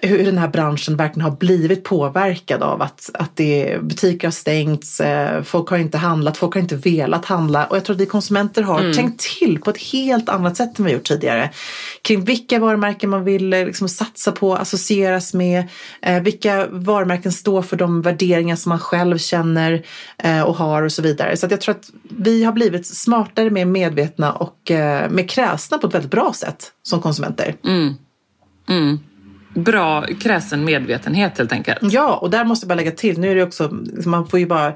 hur 0.02 0.26
den 0.26 0.38
här 0.38 0.48
branschen 0.48 0.98
verkligen 0.98 1.30
har 1.30 1.38
blivit 1.38 1.84
påverkad 1.84 2.64
av 2.64 2.82
att, 2.82 3.10
att 3.14 3.36
det, 3.36 3.82
butiker 3.82 4.28
har 4.28 4.32
stängts, 4.32 5.00
eh, 5.00 5.44
folk 5.44 5.70
har 5.70 5.78
inte 5.78 5.98
handlat, 5.98 6.38
folk 6.38 6.54
har 6.54 6.62
inte 6.62 6.76
velat 6.76 7.26
handla 7.26 7.66
och 7.66 7.76
jag 7.76 7.86
tror 7.86 7.96
att 7.96 8.02
vi 8.02 8.06
konsumenter 8.06 8.62
har 8.62 8.94
tänkt 8.94 9.20
till 9.40 9.62
på 9.62 9.70
ett 9.70 9.78
helt 9.78 10.30
annat 10.30 10.58
sätt 10.58 10.80
än 10.80 10.86
vi 10.86 10.92
gjort 10.92 11.04
tidigare. 11.04 11.52
Kring 12.02 12.26
vilka 12.26 12.60
varumärken 12.60 13.10
man 13.10 13.24
vill 13.24 13.54
eh, 13.54 13.66
liksom, 13.66 13.90
satsa 13.90 14.32
på, 14.32 14.56
associeras 14.56 15.34
med, 15.34 15.64
eh, 16.02 16.22
vilka 16.22 16.68
varumärken 16.68 17.32
står 17.32 17.62
för 17.62 17.78
de 17.78 18.02
värderingar 18.02 18.56
som 18.56 18.70
man 18.70 18.80
själv 18.80 19.18
känner 19.18 19.86
och 20.46 20.56
har 20.56 20.84
och 20.84 20.92
så 20.92 21.02
vidare. 21.02 21.38
Så 21.38 21.48
jag 21.50 21.62
tror 21.62 21.76
att 21.76 21.90
vi 22.10 22.44
har 22.44 22.52
blivit 22.52 22.88
smartare, 22.88 23.50
mer 23.50 23.66
medvetna 23.66 24.34
och 24.34 24.58
mer 25.10 25.28
kräsna 25.28 25.78
på 25.78 25.88
ett 25.88 25.94
väldigt 25.94 26.12
bra 26.12 26.34
sätt 26.34 26.72
som 26.84 27.02
konsumenter. 27.02 27.56
Mm. 28.68 29.00
Bra 29.56 30.06
kräsen 30.22 30.66
medvetenhet 30.66 31.38
helt 31.38 31.52
enkelt. 31.52 31.80
Ja, 31.82 32.16
och 32.16 32.30
där 32.30 32.46
måste 32.46 32.64
jag 32.64 32.68
bara 32.68 32.76
lägga 32.76 32.92
till, 32.92 33.20
nu 33.20 33.32
är 33.32 33.36
det 33.36 33.44
också, 33.44 33.70
man 34.06 34.28
får 34.28 34.40
ju 34.40 34.46
bara 34.46 34.68
eh, 34.68 34.74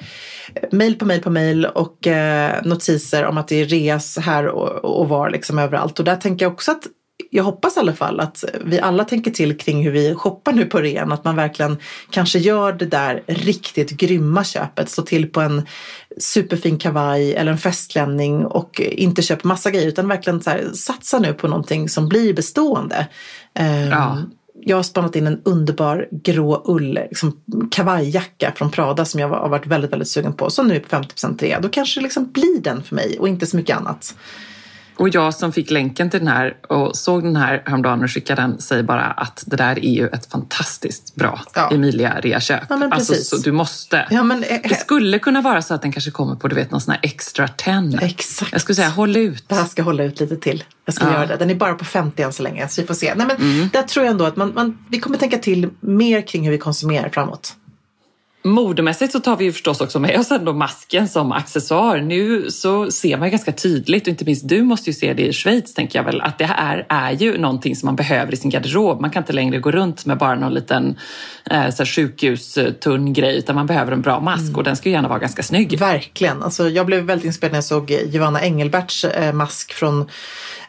mail 0.71 0.95
på 0.95 1.05
mail 1.05 1.21
på 1.21 1.29
mail 1.29 1.65
och 1.65 2.07
eh, 2.07 2.63
notiser 2.63 3.25
om 3.25 3.37
att 3.37 3.47
det 3.47 3.61
är 3.61 3.65
reas 3.65 4.17
här 4.17 4.47
och, 4.47 4.99
och 4.99 5.09
var 5.09 5.29
liksom 5.29 5.59
överallt. 5.59 5.99
Och 5.99 6.05
där 6.05 6.15
tänker 6.15 6.45
jag 6.45 6.53
också 6.53 6.71
att 6.71 6.83
jag 7.31 7.43
hoppas 7.43 7.77
i 7.77 7.79
alla 7.79 7.93
fall 7.93 8.19
att 8.19 8.43
vi 8.65 8.79
alla 8.79 9.03
tänker 9.03 9.31
till 9.31 9.57
kring 9.57 9.83
hur 9.83 9.91
vi 9.91 10.15
shoppar 10.15 10.53
nu 10.53 10.65
på 10.65 10.77
rean. 10.81 11.11
Att 11.11 11.23
man 11.23 11.35
verkligen 11.35 11.77
kanske 12.09 12.39
gör 12.39 12.73
det 12.73 12.85
där 12.85 13.23
riktigt 13.27 13.89
grymma 13.91 14.43
köpet. 14.43 14.89
Slå 14.89 15.03
till 15.03 15.31
på 15.31 15.41
en 15.41 15.65
superfin 16.17 16.77
kavaj 16.77 17.35
eller 17.35 17.51
en 17.51 17.57
festklänning 17.57 18.45
och 18.45 18.81
inte 18.81 19.21
köper 19.21 19.47
massa 19.47 19.71
grejer 19.71 19.87
utan 19.87 20.07
verkligen 20.07 20.41
så 20.41 20.49
här, 20.49 20.69
satsa 20.73 21.19
nu 21.19 21.33
på 21.33 21.47
någonting 21.47 21.89
som 21.89 22.09
blir 22.09 22.33
bestående. 22.33 23.07
Eh, 23.59 23.89
Ja 23.89 24.17
jag 24.61 24.75
har 24.75 24.83
spannat 24.83 25.15
in 25.15 25.27
en 25.27 25.41
underbar 25.45 26.07
grå 26.11 26.63
ull 26.65 26.93
liksom, 26.93 27.41
kavajjacka 27.71 28.53
från 28.55 28.71
Prada 28.71 29.05
som 29.05 29.19
jag 29.19 29.29
har 29.29 29.49
varit 29.49 29.67
väldigt, 29.67 29.91
väldigt 29.91 30.07
sugen 30.07 30.33
på. 30.33 30.49
Som 30.49 30.67
nu 30.67 30.75
är 30.75 30.79
på 30.79 30.89
50 30.89 31.45
rea. 31.45 31.59
Då 31.59 31.69
kanske 31.69 31.99
det 31.99 32.03
liksom 32.03 32.31
blir 32.31 32.61
den 32.61 32.83
för 32.83 32.95
mig 32.95 33.17
och 33.19 33.27
inte 33.27 33.47
så 33.47 33.57
mycket 33.57 33.77
annat. 33.77 34.15
Och 34.99 35.09
jag 35.09 35.33
som 35.33 35.51
fick 35.53 35.71
länken 35.71 36.09
till 36.09 36.19
den 36.19 36.27
här 36.27 36.57
och 36.69 36.95
såg 36.95 37.23
den 37.23 37.35
här 37.35 37.61
häromdagen 37.65 38.03
och 38.03 38.11
skickade 38.11 38.41
den 38.41 38.61
säger 38.61 38.83
bara 38.83 39.03
att 39.05 39.43
det 39.47 39.55
där 39.55 39.85
är 39.85 39.89
ju 39.93 40.07
ett 40.07 40.31
fantastiskt 40.31 41.15
bra 41.15 41.41
Ja. 41.55 41.69
Emilia 41.71 42.19
reaköp. 42.21 42.63
Ja, 42.69 42.87
alltså, 42.91 43.13
så 43.13 43.37
du 43.37 43.51
måste. 43.51 44.07
Ja, 44.09 44.23
men, 44.23 44.43
eh, 44.43 44.59
Det 44.63 44.75
skulle 44.75 45.19
kunna 45.19 45.41
vara 45.41 45.61
så 45.61 45.73
att 45.73 45.81
den 45.81 45.91
kanske 45.91 46.11
kommer 46.11 46.35
på 46.35 46.47
du 46.47 46.55
vet, 46.55 46.71
någon 46.71 46.81
sån 46.81 46.91
här 46.91 46.99
extra 47.03 47.47
10. 47.47 47.99
Exakt. 48.01 48.51
Jag 48.51 48.61
skulle 48.61 48.75
säga 48.75 48.89
håll 48.89 49.17
ut. 49.17 49.43
Det 49.49 49.55
här 49.55 49.65
ska 49.65 49.83
hålla 49.83 50.03
ut 50.03 50.19
lite 50.19 50.37
till. 50.37 50.63
Jag 50.85 50.95
ska 50.95 51.05
Ja. 51.05 51.13
göra 51.13 51.25
det. 51.25 51.35
Den 51.35 51.49
är 51.49 51.55
bara 51.55 51.73
på 51.73 51.85
50 51.85 52.21
än 52.23 52.33
så 52.33 52.43
länge, 52.43 52.67
så 52.67 52.81
vi 52.81 52.87
får 52.87 52.93
se. 52.93 53.13
Nej, 53.15 53.27
men 53.27 53.69
Där 53.73 53.83
tror 53.83 54.05
jag 54.05 54.11
ändå 54.11 54.25
att 54.25 54.35
man, 54.35 54.51
man, 54.55 54.77
vi 54.89 54.99
kommer 54.99 55.17
tänka 55.17 55.37
till 55.37 55.69
mer 55.79 56.21
kring 56.21 56.43
hur 56.43 56.51
vi 56.51 56.57
konsumerar 56.57 57.09
framåt. 57.09 57.53
Modemässigt 58.43 59.11
så 59.11 59.19
tar 59.19 59.37
vi 59.37 59.45
ju 59.45 59.51
förstås 59.51 59.81
också 59.81 59.99
med 59.99 60.19
oss 60.19 60.31
ändå 60.31 60.53
masken 60.53 61.07
som 61.07 61.31
accessoar. 61.31 61.97
Nu 62.01 62.51
så 62.51 62.91
ser 62.91 63.17
man 63.17 63.31
ganska 63.31 63.51
tydligt, 63.51 64.03
och 64.03 64.07
inte 64.07 64.25
minst 64.25 64.49
du 64.49 64.63
måste 64.63 64.89
ju 64.89 64.93
se 64.93 65.13
det 65.13 65.27
i 65.27 65.33
Schweiz, 65.33 65.73
tänker 65.73 65.99
jag 65.99 66.03
väl, 66.03 66.21
att 66.21 66.37
det 66.37 66.45
här 66.45 66.85
är 66.89 67.11
ju 67.11 67.37
någonting 67.37 67.75
som 67.75 67.87
man 67.87 67.95
behöver 67.95 68.33
i 68.33 68.37
sin 68.37 68.49
garderob. 68.49 69.01
Man 69.01 69.11
kan 69.11 69.23
inte 69.23 69.33
längre 69.33 69.59
gå 69.59 69.71
runt 69.71 70.05
med 70.05 70.17
bara 70.17 70.35
någon 70.35 70.53
liten 70.53 70.97
eh, 71.51 71.69
så 71.69 71.85
sjukhustunn 71.85 73.13
grej, 73.13 73.37
utan 73.37 73.55
man 73.55 73.65
behöver 73.65 73.91
en 73.91 74.01
bra 74.01 74.19
mask 74.19 74.43
mm. 74.43 74.55
och 74.55 74.63
den 74.63 74.75
ska 74.75 74.89
ju 74.89 74.95
gärna 74.95 75.07
vara 75.07 75.19
ganska 75.19 75.43
snygg. 75.43 75.79
Verkligen. 75.79 76.43
Alltså, 76.43 76.69
jag 76.69 76.85
blev 76.85 77.03
väldigt 77.03 77.25
inspirerad 77.25 77.51
när 77.51 77.57
jag 77.57 77.63
såg 77.63 77.91
eh, 77.91 78.03
Giovanna 78.05 78.41
Engelberts 78.41 79.05
eh, 79.05 79.33
mask 79.33 79.73
från 79.73 80.09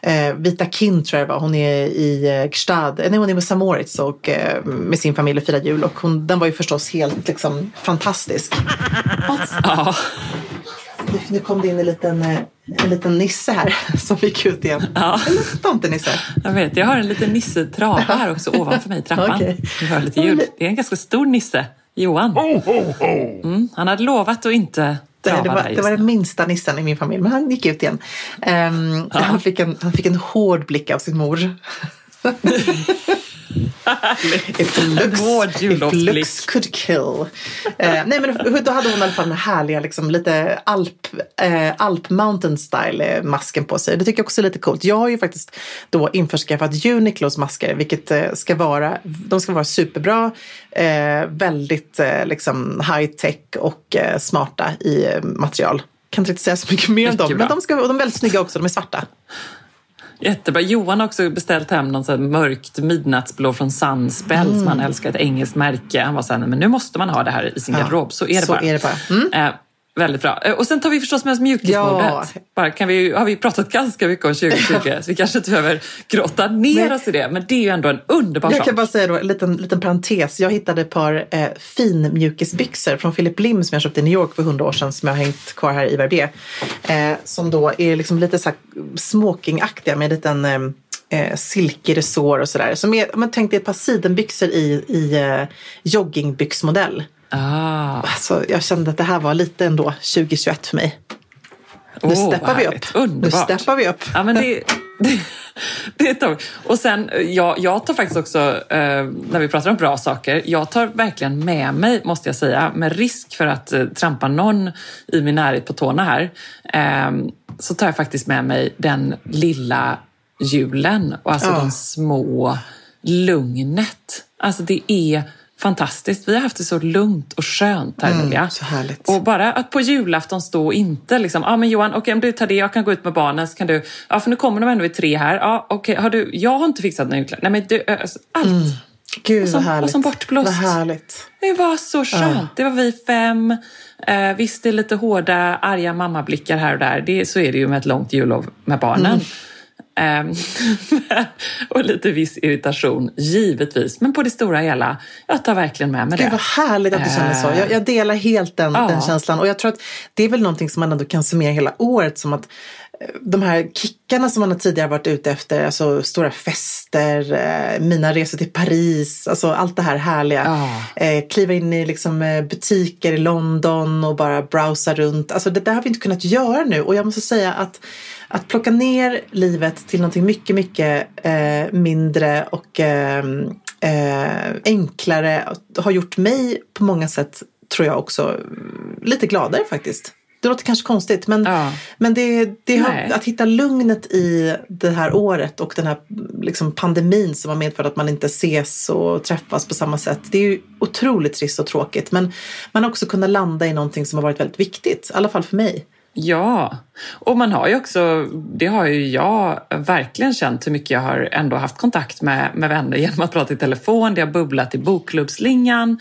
eh, 0.01 0.33
Vita 0.35 0.65
Kind 0.65 1.05
tror 1.05 1.19
jag 1.19 1.27
var. 1.27 1.39
Hon 1.39 1.55
är 1.55 1.85
i 1.85 2.41
eh, 2.43 2.49
Gstad, 2.49 2.95
nej 2.97 3.17
hon 3.17 3.29
är 3.29 3.33
med 3.33 3.43
Samoritz 3.43 3.99
och 3.99 4.29
eh, 4.29 4.65
med 4.65 4.99
sin 4.99 5.15
familj 5.15 5.39
och 5.39 5.45
firar 5.45 5.61
jul 5.61 5.83
och 5.83 5.99
hon, 5.99 6.27
den 6.27 6.39
var 6.39 6.47
ju 6.47 6.53
förstås 6.53 6.89
helt 6.89 7.27
liksom 7.27 7.60
fantastisk. 7.75 8.55
Ja. 9.63 9.95
Nu, 11.13 11.19
nu 11.29 11.39
kom 11.39 11.61
det 11.61 11.67
in 11.67 11.79
en 11.79 11.85
liten, 11.85 12.21
eh, 12.21 12.39
en 12.83 12.89
liten 12.89 13.17
nisse 13.17 13.51
här 13.51 13.75
som 13.97 14.17
gick 14.21 14.45
ut 14.45 14.65
igen. 14.65 14.85
Ja. 14.95 15.19
En 15.27 15.57
tomtenisse. 15.57 16.11
Jag 16.43 16.51
vet, 16.51 16.77
jag 16.77 16.85
har 16.85 16.97
en 16.97 17.07
liten 17.07 17.29
nissetrava 17.29 17.99
här 17.99 18.31
också 18.31 18.49
ovanför 18.49 18.89
mig 18.89 18.99
i 18.99 19.01
trappan. 19.01 19.35
okay. 19.35 19.55
Hör 19.89 20.01
lite 20.01 20.21
ljud. 20.21 20.41
Det 20.57 20.65
är 20.65 20.69
en 20.69 20.75
ganska 20.75 20.95
stor 20.95 21.25
nisse, 21.25 21.65
Johan. 21.95 22.37
Mm, 23.43 23.69
han 23.75 23.87
hade 23.87 24.03
lovat 24.03 24.45
att 24.45 24.51
inte 24.51 24.97
det, 25.21 25.41
det, 25.43 25.49
var, 25.49 25.71
det 25.75 25.81
var 25.81 25.91
den 25.91 26.05
minsta 26.05 26.45
nissen 26.45 26.79
i 26.79 26.83
min 26.83 26.97
familj, 26.97 27.21
men 27.21 27.31
han 27.31 27.49
gick 27.49 27.65
ut 27.65 27.83
igen. 27.83 27.99
Um, 28.47 29.09
ja. 29.13 29.19
han, 29.19 29.39
fick 29.39 29.59
en, 29.59 29.77
han 29.81 29.91
fick 29.91 30.05
en 30.05 30.15
hård 30.15 30.65
blick 30.65 30.89
av 30.89 30.99
sin 30.99 31.17
mor. 31.17 31.55
If 34.57 34.77
looks, 34.77 35.21
if 35.61 35.79
looks 35.91 36.45
could 36.45 36.73
kill. 36.73 37.25
Eh, 37.77 38.03
nej 38.05 38.19
men 38.19 38.63
då 38.63 38.71
hade 38.71 38.89
hon 38.89 38.99
i 38.99 39.03
alla 39.03 39.11
fall 39.11 39.29
den 39.29 39.37
härliga, 39.37 39.79
liksom, 39.79 40.11
lite 40.11 40.59
alp, 40.63 41.07
eh, 41.41 41.73
alp 41.77 42.09
mountain 42.09 42.57
style 42.57 43.03
eh, 43.03 43.23
masken 43.23 43.65
på 43.65 43.79
sig. 43.79 43.97
Det 43.97 44.05
tycker 44.05 44.19
jag 44.19 44.25
också 44.25 44.41
är 44.41 44.43
lite 44.43 44.59
coolt. 44.59 44.83
Jag 44.83 44.95
har 44.95 45.09
ju 45.09 45.17
faktiskt 45.17 45.55
då 45.89 46.09
införskaffat 46.13 46.85
Uniqlos 46.85 47.37
masker, 47.37 47.75
vilket 47.75 48.11
eh, 48.11 48.33
ska 48.33 48.55
vara, 48.55 48.97
de 49.03 49.41
ska 49.41 49.53
vara 49.53 49.63
superbra, 49.63 50.31
eh, 50.71 51.25
väldigt 51.27 51.99
eh, 51.99 52.25
liksom 52.25 52.83
high 52.95 53.11
tech 53.11 53.37
och 53.59 53.95
smarta 54.19 54.71
i 54.71 55.05
material. 55.23 55.81
Kan 56.09 56.25
inte 56.25 56.43
säga 56.43 56.57
så 56.57 56.67
mycket 56.71 56.89
mer 56.89 57.09
om 57.09 57.17
dem, 57.17 57.33
men 57.37 57.47
de, 57.47 57.61
ska, 57.61 57.75
de 57.75 57.95
är 57.95 57.99
väldigt 57.99 58.19
snygga 58.19 58.39
också. 58.41 58.59
De 58.59 58.65
är 58.65 58.69
svarta. 58.69 59.05
Jättebra. 60.21 60.61
Johan 60.61 60.99
har 60.99 61.07
också 61.07 61.29
beställt 61.29 61.71
hem 61.71 61.87
någon 61.87 62.03
sån 62.03 62.31
mörkt 62.31 62.77
midnattsblå 62.77 63.53
från 63.53 63.71
Sunspell 63.71 64.47
mm. 64.47 64.59
som 64.59 64.67
han 64.67 64.79
älskar, 64.79 65.09
ett 65.09 65.15
engelskt 65.15 65.55
märke. 65.55 66.01
Han 66.01 66.15
var 66.15 66.21
såhär, 66.21 66.47
men 66.47 66.59
nu 66.59 66.67
måste 66.67 66.99
man 66.99 67.09
ha 67.09 67.23
det 67.23 67.31
här 67.31 67.57
i 67.57 67.59
sin 67.59 67.75
garderob. 67.75 68.13
Så 68.13 68.27
är 68.27 68.41
det 68.41 68.45
så 68.45 68.53
bara. 68.53 68.61
Är 68.61 68.73
det 68.73 68.83
bara. 68.83 69.17
Mm. 69.17 69.53
Väldigt 69.95 70.21
bra. 70.21 70.39
Eh, 70.45 70.53
och 70.53 70.67
sen 70.67 70.81
tar 70.81 70.89
vi 70.89 70.99
förstås 70.99 71.25
med 71.25 71.31
oss 71.31 71.39
mjukismodet. 71.39 72.35
Ja. 72.55 72.71
kan 72.71 72.87
vi, 72.87 73.11
har 73.11 73.25
vi 73.25 73.35
pratat 73.35 73.71
ganska 73.71 74.07
mycket 74.07 74.25
om 74.25 74.33
2020 74.33 74.97
så 75.01 75.11
vi 75.11 75.15
kanske 75.15 75.37
inte 75.37 75.49
behöver 75.49 75.81
grotta 76.07 76.47
ner 76.47 76.83
men, 76.83 76.91
oss 76.91 77.07
i 77.07 77.11
det. 77.11 77.29
Men 77.31 77.45
det 77.47 77.55
är 77.55 77.61
ju 77.61 77.69
ändå 77.69 77.89
en 77.89 77.99
underbar 78.07 78.49
jag 78.49 78.51
sak. 78.51 78.59
Jag 78.59 78.65
kan 78.65 78.75
bara 78.75 78.87
säga 78.87 79.07
då, 79.07 79.17
en 79.17 79.27
liten, 79.27 79.57
liten 79.57 79.79
parentes. 79.79 80.39
Jag 80.39 80.51
hittade 80.51 80.81
ett 80.81 80.89
par 80.89 81.27
eh, 81.31 81.47
finmjukisbyxor 81.59 82.97
från 82.97 83.13
Philip 83.13 83.39
Lim 83.39 83.63
som 83.63 83.75
jag 83.75 83.81
köpte 83.81 83.99
i 83.99 84.03
New 84.03 84.13
York 84.13 84.35
för 84.35 84.43
hundra 84.43 84.65
år 84.65 84.71
sedan 84.71 84.93
som 84.93 85.07
jag 85.07 85.15
har 85.15 85.23
hängt 85.23 85.55
kvar 85.55 85.73
här 85.73 85.93
i 85.93 85.95
Verbier. 85.95 86.29
Eh, 86.83 87.13
som 87.23 87.49
då 87.49 87.71
är 87.77 87.95
liksom 87.95 88.19
lite 88.19 88.39
så 88.39 88.51
smokingaktiga 88.95 89.95
med 89.95 90.05
en 90.05 90.15
liten 90.15 90.45
eh, 91.09 91.19
eh, 91.19 92.39
och 92.41 92.49
sådär. 92.49 92.75
Som 92.75 92.93
är, 92.93 93.15
man 93.15 93.31
tänkte 93.31 93.57
ett 93.57 93.65
par 93.65 93.73
sidenbyxor 93.73 94.49
i, 94.49 94.85
i 94.87 95.17
eh, 95.17 95.43
joggingbyxmodell. 95.83 97.03
Ah. 97.31 98.01
Alltså, 98.01 98.45
jag 98.49 98.63
kände 98.63 98.91
att 98.91 98.97
det 98.97 99.03
här 99.03 99.19
var 99.19 99.33
lite 99.33 99.65
ändå 99.65 99.83
2021 99.83 100.67
för 100.67 100.75
mig. 100.75 100.99
Nu 102.03 102.09
oh, 102.09 102.27
steppar 102.27 102.55
vi 102.55 102.67
upp. 102.67 102.85
Underbart. 102.93 103.49
Nu 103.49 103.55
steppar 103.55 103.75
vi 103.75 103.87
upp. 103.87 104.03
Ja, 104.13 104.23
men 104.23 104.35
det, 104.35 104.63
det, 104.99 105.19
det 105.97 106.07
är 106.07 106.29
ett 106.29 106.41
Och 106.65 106.79
sen, 106.79 107.09
jag, 107.27 107.59
jag 107.59 107.85
tar 107.85 107.93
faktiskt 107.93 108.17
också, 108.17 108.39
eh, 108.69 109.03
när 109.31 109.39
vi 109.39 109.47
pratar 109.47 109.69
om 109.69 109.75
bra 109.75 109.97
saker, 109.97 110.41
jag 110.45 110.71
tar 110.71 110.87
verkligen 110.87 111.45
med 111.45 111.73
mig, 111.73 112.01
måste 112.03 112.29
jag 112.29 112.35
säga, 112.35 112.71
med 112.75 112.95
risk 112.95 113.35
för 113.35 113.47
att 113.47 113.71
eh, 113.71 113.85
trampa 113.85 114.27
någon 114.27 114.71
i 115.07 115.21
min 115.21 115.35
närhet 115.35 115.65
på 115.65 115.73
tårna 115.73 116.03
här, 116.03 116.31
eh, 116.73 117.11
så 117.59 117.73
tar 117.73 117.85
jag 117.85 117.95
faktiskt 117.95 118.27
med 118.27 118.45
mig 118.45 118.73
den 118.77 119.15
lilla 119.23 119.97
julen 120.41 121.15
och 121.23 121.33
alltså 121.33 121.49
ja. 121.49 121.55
de 121.55 121.71
små 121.71 122.57
lugnet. 123.01 124.25
Alltså 124.39 124.63
det 124.63 124.81
är 124.87 125.23
fantastiskt. 125.61 126.27
Vi 126.27 126.33
har 126.33 126.41
haft 126.41 126.57
det 126.57 126.63
så 126.63 126.79
lugnt 126.79 127.33
och 127.33 127.45
skönt 127.45 128.01
här 128.01 128.11
mm, 128.11 128.49
Så 128.49 128.65
härligt. 128.65 129.09
Och 129.09 129.23
bara 129.23 129.53
att 129.53 129.69
på 129.69 129.81
julafton 129.81 130.41
stå 130.41 130.65
och 130.65 130.73
inte 130.73 131.19
liksom, 131.19 131.41
ja 131.41 131.49
ah, 131.49 131.57
men 131.57 131.69
Johan, 131.69 131.89
okej 131.89 131.99
okay, 131.99 132.13
om 132.13 132.19
du 132.19 132.31
tar 132.31 132.47
det, 132.47 132.55
jag 132.55 132.73
kan 132.73 132.83
gå 132.83 132.91
ut 132.91 133.03
med 133.03 133.13
barnen, 133.13 133.47
så 133.47 133.55
kan 133.55 133.67
du, 133.67 133.83
ja 134.09 134.19
för 134.19 134.29
nu 134.29 134.35
kommer 134.35 134.61
de 134.61 134.69
ändå 134.69 134.81
vid 134.81 134.93
tre 134.93 135.17
här, 135.17 135.35
ja 135.35 135.65
okej, 135.69 135.93
okay, 135.93 136.03
har 136.03 136.09
du, 136.09 136.29
jag 136.33 136.57
har 136.57 136.65
inte 136.65 136.81
fixat 136.81 137.07
några 137.07 137.17
julklappar. 137.17 137.49
Nej 137.49 137.51
men 137.51 137.67
du, 137.67 137.93
alltså, 137.93 138.19
allt. 138.31 138.47
Mm. 138.47 138.63
Gud 139.23 139.43
och 139.43 139.49
som, 139.49 139.63
vad 139.63 139.73
härligt. 139.73 139.83
Och 139.83 139.89
som 139.89 140.01
bortblåst. 140.01 140.47
Det 141.41 141.53
var 141.53 141.77
så 141.77 142.05
skönt. 142.05 142.35
Ja. 142.35 142.47
Det 142.55 142.63
var 142.63 142.71
vi 142.71 142.91
fem. 143.07 143.57
Eh, 144.07 144.35
visst, 144.37 144.63
det 144.63 144.69
är 144.69 144.73
lite 144.73 144.95
hårda, 144.95 145.35
arga 145.55 145.93
mammablickar 145.93 146.57
här 146.57 146.73
och 146.73 146.79
där. 146.79 147.01
Det, 147.01 147.25
så 147.25 147.39
är 147.39 147.51
det 147.51 147.57
ju 147.57 147.67
med 147.67 147.77
ett 147.77 147.85
långt 147.85 148.13
jullov 148.13 148.49
med 148.65 148.79
barnen. 148.79 149.05
Mm. 149.05 149.25
Ehm, 150.01 150.33
och 151.69 151.85
lite 151.85 152.11
viss 152.11 152.37
irritation, 152.37 153.11
givetvis. 153.17 154.01
Men 154.01 154.13
på 154.13 154.23
det 154.23 154.29
stora 154.29 154.59
hela, 154.59 154.97
jag 155.27 155.43
tar 155.43 155.55
verkligen 155.55 155.91
med 155.91 156.07
mig 156.07 156.17
det. 156.17 156.23
Gud 156.23 156.31
vad 156.31 156.41
härligt 156.41 156.93
att 156.93 157.03
du 157.03 157.09
känner 157.09 157.33
så. 157.33 157.47
Jag, 157.59 157.71
jag 157.71 157.85
delar 157.85 158.15
helt 158.15 158.57
den, 158.57 158.73
ja. 158.73 158.87
den, 158.87 159.01
känslan. 159.01 159.39
Och 159.39 159.47
jag 159.47 159.59
tror 159.59 159.71
att 159.71 159.81
det 160.13 160.23
är 160.23 160.29
väl 160.29 160.41
någonting 160.41 160.69
som 160.69 160.79
man 160.79 160.91
ändå 160.91 161.05
kan 161.05 161.23
summera 161.23 161.51
hela 161.51 161.73
året 161.77 162.17
som 162.17 162.33
att 162.33 162.47
eh, 163.01 163.07
de 163.21 163.41
här 163.41 163.67
kickarna 163.73 164.29
som 164.29 164.49
man 164.49 164.59
tidigare 164.59 164.89
varit 164.89 165.07
ute 165.07 165.31
efter, 165.31 165.65
alltså 165.65 166.03
stora 166.03 166.31
fester, 166.31 167.33
eh, 167.33 167.81
mina 167.81 168.13
resor 168.13 168.37
till 168.37 168.51
Paris, 168.51 169.27
alltså 169.27 169.51
allt 169.51 169.75
det 169.75 169.81
här 169.81 169.97
härliga. 169.97 170.69
Eh, 170.95 171.27
kliva 171.29 171.53
in 171.53 171.73
i 171.73 171.85
liksom 171.85 172.19
butiker 172.49 173.13
i 173.13 173.17
London 173.17 174.03
och 174.03 174.15
bara 174.15 174.41
browsa 174.41 174.93
runt. 174.93 175.31
Alltså 175.31 175.49
det 175.49 175.59
där 175.59 175.73
har 175.73 175.81
vi 175.81 175.87
inte 175.87 175.99
kunnat 175.99 176.25
göra 176.25 176.63
nu 176.63 176.81
och 176.81 176.95
jag 176.95 177.05
måste 177.05 177.21
säga 177.21 177.53
att 177.53 177.79
att 178.31 178.47
plocka 178.47 178.71
ner 178.71 179.21
livet 179.31 179.87
till 179.87 179.99
någonting 179.99 180.25
mycket, 180.25 180.55
mycket 180.55 181.07
eh, 181.23 181.71
mindre 181.71 182.47
och 182.51 182.79
eh, 182.79 183.25
eh, 183.79 184.53
enklare 184.65 185.53
har 185.77 185.91
gjort 185.91 186.17
mig 186.17 186.61
på 186.73 186.83
många 186.83 187.07
sätt, 187.07 187.43
tror 187.75 187.87
jag 187.87 187.99
också, 187.99 188.39
lite 189.01 189.27
gladare 189.27 189.63
faktiskt. 189.69 190.13
Det 190.41 190.47
låter 190.47 190.65
kanske 190.65 190.87
konstigt 190.87 191.27
men, 191.27 191.43
ja. 191.43 191.73
men 191.97 192.13
det, 192.13 192.49
det 192.63 192.77
har, 192.77 193.11
att 193.13 193.23
hitta 193.23 193.45
lugnet 193.45 194.05
i 194.05 194.55
det 194.69 194.89
här 194.89 195.13
året 195.13 195.59
och 195.59 195.73
den 195.75 195.87
här 195.87 195.97
liksom, 196.41 196.71
pandemin 196.71 197.35
som 197.35 197.49
har 197.49 197.55
medfört 197.55 197.85
att 197.85 197.95
man 197.95 198.09
inte 198.09 198.25
ses 198.25 198.89
och 198.89 199.23
träffas 199.23 199.67
på 199.67 199.73
samma 199.73 199.97
sätt. 199.97 200.19
Det 200.31 200.37
är 200.37 200.41
ju 200.41 200.61
otroligt 200.79 201.33
trist 201.33 201.59
och 201.59 201.67
tråkigt 201.67 202.11
men 202.11 202.31
man 202.71 202.83
har 202.83 202.89
också 202.89 203.05
kunnat 203.05 203.29
landa 203.29 203.67
i 203.67 203.73
någonting 203.73 204.05
som 204.05 204.17
har 204.17 204.23
varit 204.23 204.39
väldigt 204.39 204.59
viktigt, 204.59 205.11
i 205.13 205.17
alla 205.17 205.29
fall 205.29 205.43
för 205.43 205.55
mig. 205.55 205.85
Ja, 206.13 206.77
och 207.19 207.37
man 207.37 207.51
har 207.51 207.67
ju 207.67 207.75
också, 207.75 208.27
det 208.33 208.65
har 208.65 208.85
ju 208.85 209.07
jag 209.07 209.61
verkligen 209.69 210.33
känt 210.33 210.67
hur 210.67 210.71
mycket 210.71 210.89
jag 210.89 210.99
har 210.99 211.29
ändå 211.31 211.55
haft 211.55 211.77
kontakt 211.77 212.21
med, 212.21 212.49
med 212.55 212.69
vänner 212.69 212.97
genom 212.97 213.21
att 213.21 213.31
prata 213.31 213.53
i 213.53 213.57
telefon. 213.57 214.13
Det 214.13 214.21
har 214.21 214.27
bubblat 214.27 214.75
i 214.75 214.77
bokklubbslingan. 214.77 215.99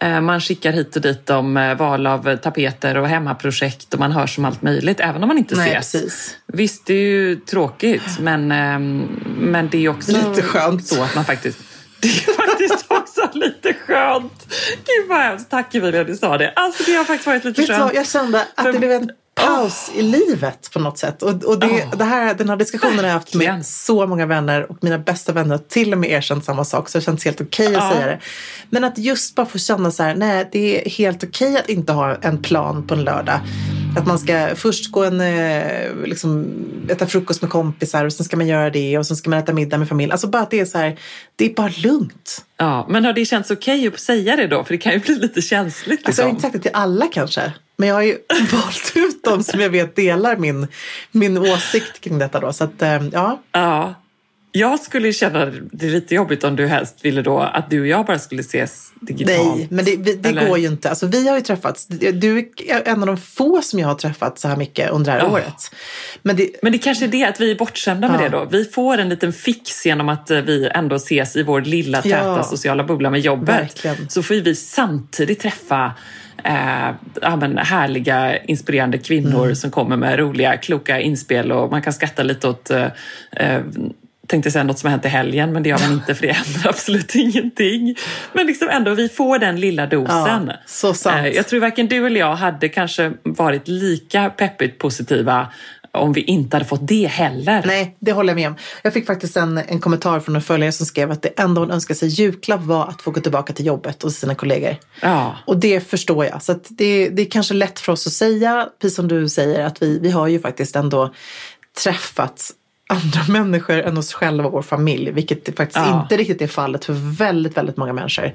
Eh, 0.00 0.20
man 0.20 0.40
skickar 0.40 0.72
hit 0.72 0.96
och 0.96 1.02
dit 1.02 1.30
om 1.30 1.56
eh, 1.56 1.74
val 1.74 2.06
av 2.06 2.36
tapeter 2.36 2.96
och 2.96 3.08
hemmaprojekt 3.08 3.94
och 3.94 4.00
man 4.00 4.12
hörs 4.12 4.38
om 4.38 4.44
allt 4.44 4.62
möjligt, 4.62 5.00
även 5.00 5.22
om 5.22 5.28
man 5.28 5.38
inte 5.38 5.56
Nej, 5.56 5.76
ses. 5.76 5.92
Precis. 5.92 6.36
Visst, 6.46 6.86
det 6.86 6.94
är 6.94 7.10
ju 7.10 7.36
tråkigt, 7.36 8.18
men, 8.20 8.52
ehm, 8.52 9.08
men 9.38 9.68
det 9.70 9.84
är 9.84 9.88
också 9.88 10.12
Lite 10.12 10.42
skönt. 10.42 10.86
så 10.86 11.02
att 11.02 11.14
man 11.14 11.24
faktiskt 11.24 11.58
det 12.00 12.08
är 12.08 12.46
faktiskt 12.48 12.84
också 12.88 13.30
lite 13.32 13.72
skönt. 13.74 14.46
Gud 14.76 15.08
vad 15.08 15.18
hemskt. 15.18 15.50
Tack 15.50 15.74
Emilia, 15.74 16.04
du 16.04 16.16
sa 16.16 16.38
det. 16.38 16.52
Alltså 16.56 16.82
det 16.86 16.92
har 16.92 17.04
faktiskt 17.04 17.26
varit 17.26 17.44
lite 17.44 17.60
Vet 17.60 17.70
skönt. 17.70 17.82
Vad, 17.82 17.94
jag 17.94 18.06
kände 18.06 18.46
att 18.54 18.64
För... 18.64 18.78
blev 18.78 18.90
en 18.90 19.10
paus 19.36 19.90
oh. 19.92 19.98
i 19.98 20.02
livet 20.02 20.70
på 20.72 20.78
något 20.78 20.98
sätt. 20.98 21.22
Och, 21.22 21.44
och 21.44 21.58
det, 21.58 21.66
oh. 21.66 21.96
det 21.96 22.04
här, 22.04 22.34
den 22.34 22.48
här 22.48 22.56
diskussionen 22.56 22.98
har 22.98 23.04
jag 23.04 23.12
haft 23.12 23.34
med 23.34 23.66
så 23.66 24.06
många 24.06 24.26
vänner 24.26 24.70
och 24.70 24.76
mina 24.80 24.98
bästa 24.98 25.32
vänner 25.32 25.50
har 25.50 25.58
till 25.58 25.92
och 25.92 25.98
med 25.98 26.10
erkänt 26.10 26.44
samma 26.44 26.64
sak 26.64 26.88
så 26.88 26.98
det 26.98 27.04
känns 27.04 27.24
helt 27.24 27.40
okej 27.40 27.66
okay 27.66 27.76
att 27.78 27.92
oh. 27.92 27.92
säga 27.92 28.06
det. 28.06 28.20
Men 28.70 28.84
att 28.84 28.98
just 28.98 29.34
bara 29.34 29.46
få 29.46 29.58
känna 29.58 29.90
så 29.90 30.02
här, 30.02 30.14
nej 30.14 30.48
det 30.52 30.86
är 30.86 30.90
helt 30.90 31.24
okej 31.24 31.48
okay 31.48 31.60
att 31.60 31.68
inte 31.68 31.92
ha 31.92 32.14
en 32.14 32.42
plan 32.42 32.86
på 32.86 32.94
en 32.94 33.04
lördag. 33.04 33.40
Att 33.96 34.06
man 34.06 34.18
ska 34.18 34.56
först 34.56 34.90
gå 34.90 35.04
en, 35.04 35.20
eh, 35.20 35.94
liksom, 36.04 36.46
äta 36.88 37.06
frukost 37.06 37.42
med 37.42 37.50
kompisar 37.50 38.04
och 38.04 38.12
sen 38.12 38.24
ska 38.24 38.36
man 38.36 38.46
göra 38.46 38.70
det 38.70 38.98
och 38.98 39.06
sen 39.06 39.16
ska 39.16 39.30
man 39.30 39.38
äta 39.38 39.52
middag 39.52 39.78
med 39.78 39.88
familj. 39.88 40.12
Alltså 40.12 40.26
bara 40.26 40.42
att 40.42 40.50
det 40.50 40.60
är 40.60 40.64
så 40.64 40.78
här, 40.78 40.98
det 41.36 41.50
är 41.50 41.54
bara 41.54 41.72
lugnt. 41.76 42.44
Ja, 42.56 42.86
men 42.90 43.04
har 43.04 43.12
det 43.12 43.24
känts 43.24 43.50
okej 43.50 43.78
okay 43.78 43.94
att 43.94 44.00
säga 44.00 44.36
det 44.36 44.46
då? 44.46 44.64
För 44.64 44.74
det 44.74 44.78
kan 44.78 44.92
ju 44.92 44.98
bli 44.98 45.14
lite 45.14 45.42
känsligt. 45.42 45.88
Liksom. 45.88 46.08
Alltså, 46.08 46.22
jag 46.22 46.26
har 46.26 46.30
inte 46.30 46.42
sagt 46.42 46.52
det 46.52 46.60
till 46.60 46.70
alla 46.74 47.06
kanske. 47.12 47.52
Men 47.76 47.88
jag 47.88 47.94
har 47.94 48.02
ju 48.02 48.18
valt 48.52 48.92
ut 48.94 49.24
dem 49.24 49.42
som 49.42 49.60
jag 49.60 49.70
vet 49.70 49.96
delar 49.96 50.36
min, 50.36 50.66
min 51.10 51.38
åsikt 51.38 52.00
kring 52.00 52.18
detta 52.18 52.40
då. 52.40 52.52
Så 52.52 52.64
att, 52.64 52.82
eh, 52.82 53.02
ja. 53.12 53.42
Ja. 53.52 53.94
Jag 54.58 54.80
skulle 54.80 55.12
känna 55.12 55.46
det 55.72 55.86
lite 55.86 56.14
jobbigt 56.14 56.44
om 56.44 56.56
du 56.56 56.66
helst 56.66 57.04
ville 57.04 57.22
då 57.22 57.38
att 57.40 57.70
du 57.70 57.80
och 57.80 57.86
jag 57.86 58.06
bara 58.06 58.18
skulle 58.18 58.40
ses 58.40 58.92
digitalt. 59.00 59.56
Nej, 59.56 59.66
men 59.70 59.84
det, 59.84 60.22
det 60.22 60.32
går 60.32 60.58
ju 60.58 60.66
inte. 60.66 60.88
Alltså, 60.88 61.06
vi 61.06 61.28
har 61.28 61.36
ju 61.36 61.42
träffats. 61.42 61.86
Du 61.86 62.38
är 62.38 62.88
en 62.88 63.00
av 63.00 63.06
de 63.06 63.16
få 63.16 63.62
som 63.62 63.78
jag 63.78 63.88
har 63.88 63.94
träffat 63.94 64.38
så 64.38 64.48
här 64.48 64.56
mycket 64.56 64.90
under 64.90 65.12
det 65.12 65.18
här 65.18 65.28
oh. 65.28 65.32
året. 65.32 65.74
Men 66.22 66.36
det, 66.36 66.50
men 66.62 66.72
det 66.72 66.78
kanske 66.78 67.04
är 67.04 67.08
det, 67.08 67.24
att 67.24 67.40
vi 67.40 67.50
är 67.50 67.54
bortskämda 67.54 68.08
med 68.08 68.20
ja. 68.20 68.24
det 68.24 68.28
då. 68.28 68.44
Vi 68.50 68.64
får 68.64 68.98
en 68.98 69.08
liten 69.08 69.32
fix 69.32 69.86
genom 69.86 70.08
att 70.08 70.30
eh, 70.30 70.38
vi 70.38 70.68
ändå 70.74 70.96
ses 70.96 71.36
i 71.36 71.42
vår 71.42 71.60
lilla 71.60 72.02
täta 72.02 72.16
ja. 72.16 72.42
sociala 72.42 72.84
bubbla 72.84 73.10
med 73.10 73.20
jobbet. 73.20 73.48
Verkligen. 73.48 74.08
Så 74.08 74.22
får 74.22 74.34
vi 74.34 74.54
samtidigt 74.54 75.40
träffa 75.40 75.92
eh, 76.44 76.90
ja, 77.22 77.36
men 77.36 77.58
härliga, 77.58 78.42
inspirerande 78.44 78.98
kvinnor 78.98 79.44
mm. 79.44 79.56
som 79.56 79.70
kommer 79.70 79.96
med 79.96 80.18
roliga, 80.18 80.56
kloka 80.56 81.00
inspel 81.00 81.52
och 81.52 81.70
man 81.70 81.82
kan 81.82 81.92
skratta 81.92 82.22
lite 82.22 82.48
åt 82.48 82.70
eh, 82.70 82.86
eh 83.32 83.60
tänkte 84.26 84.50
säga 84.50 84.64
något 84.64 84.78
som 84.78 84.86
har 84.86 84.90
hänt 84.90 85.04
i 85.04 85.08
helgen, 85.08 85.52
men 85.52 85.62
det 85.62 85.68
gör 85.68 85.78
man 85.78 85.92
inte 85.92 86.14
för 86.14 86.26
det 86.26 86.32
händer 86.32 86.68
absolut 86.68 87.14
ingenting. 87.14 87.96
Men 88.32 88.46
liksom 88.46 88.68
ändå, 88.68 88.94
vi 88.94 89.08
får 89.08 89.38
den 89.38 89.60
lilla 89.60 89.86
dosen. 89.86 90.46
Ja, 90.46 90.54
så 90.66 90.94
sant. 90.94 91.26
Eh, 91.26 91.28
jag 91.28 91.48
tror 91.48 91.60
varken 91.60 91.86
du 91.86 92.06
eller 92.06 92.20
jag 92.20 92.34
hade 92.34 92.68
kanske 92.68 93.12
varit 93.22 93.68
lika 93.68 94.30
peppigt 94.30 94.78
positiva 94.78 95.48
om 95.96 96.12
vi 96.12 96.20
inte 96.20 96.56
hade 96.56 96.64
fått 96.64 96.88
det 96.88 97.06
heller. 97.06 97.62
Nej, 97.66 97.96
det 98.00 98.12
håller 98.12 98.30
jag 98.30 98.36
med 98.36 98.48
om. 98.48 98.56
Jag 98.82 98.92
fick 98.92 99.06
faktiskt 99.06 99.36
en, 99.36 99.58
en 99.58 99.80
kommentar 99.80 100.20
från 100.20 100.36
en 100.36 100.42
följare 100.42 100.72
som 100.72 100.86
skrev 100.86 101.10
att 101.10 101.22
det 101.22 101.28
enda 101.28 101.60
hon 101.60 101.70
önskade 101.70 101.98
sig 101.98 102.08
julklapp 102.08 102.62
var 102.62 102.88
att 102.88 103.02
få 103.02 103.10
gå 103.10 103.20
tillbaka 103.20 103.52
till 103.52 103.66
jobbet 103.66 104.04
och 104.04 104.12
sina 104.12 104.34
kollegor. 104.34 104.76
Ja. 105.02 105.36
Och 105.44 105.56
det 105.56 105.80
förstår 105.80 106.24
jag. 106.24 106.42
Så 106.42 106.54
det, 106.68 107.08
det 107.08 107.22
är 107.22 107.30
kanske 107.30 107.54
lätt 107.54 107.80
för 107.80 107.92
oss 107.92 108.06
att 108.06 108.12
säga, 108.12 108.68
precis 108.80 108.96
som 108.96 109.08
du 109.08 109.28
säger, 109.28 109.64
att 109.64 109.82
vi, 109.82 109.98
vi 109.98 110.10
har 110.10 110.26
ju 110.26 110.40
faktiskt 110.40 110.76
ändå 110.76 111.14
träffats 111.84 112.52
andra 112.86 113.20
människor 113.28 113.78
än 113.78 113.98
oss 113.98 114.12
själva 114.12 114.46
och 114.46 114.52
vår 114.52 114.62
familj. 114.62 115.10
Vilket 115.10 115.56
faktiskt 115.56 115.76
ja. 115.76 116.02
inte 116.02 116.16
riktigt 116.16 116.42
är 116.42 116.46
fallet 116.46 116.84
för 116.84 116.92
väldigt, 117.18 117.56
väldigt 117.56 117.76
många 117.76 117.92
människor. 117.92 118.32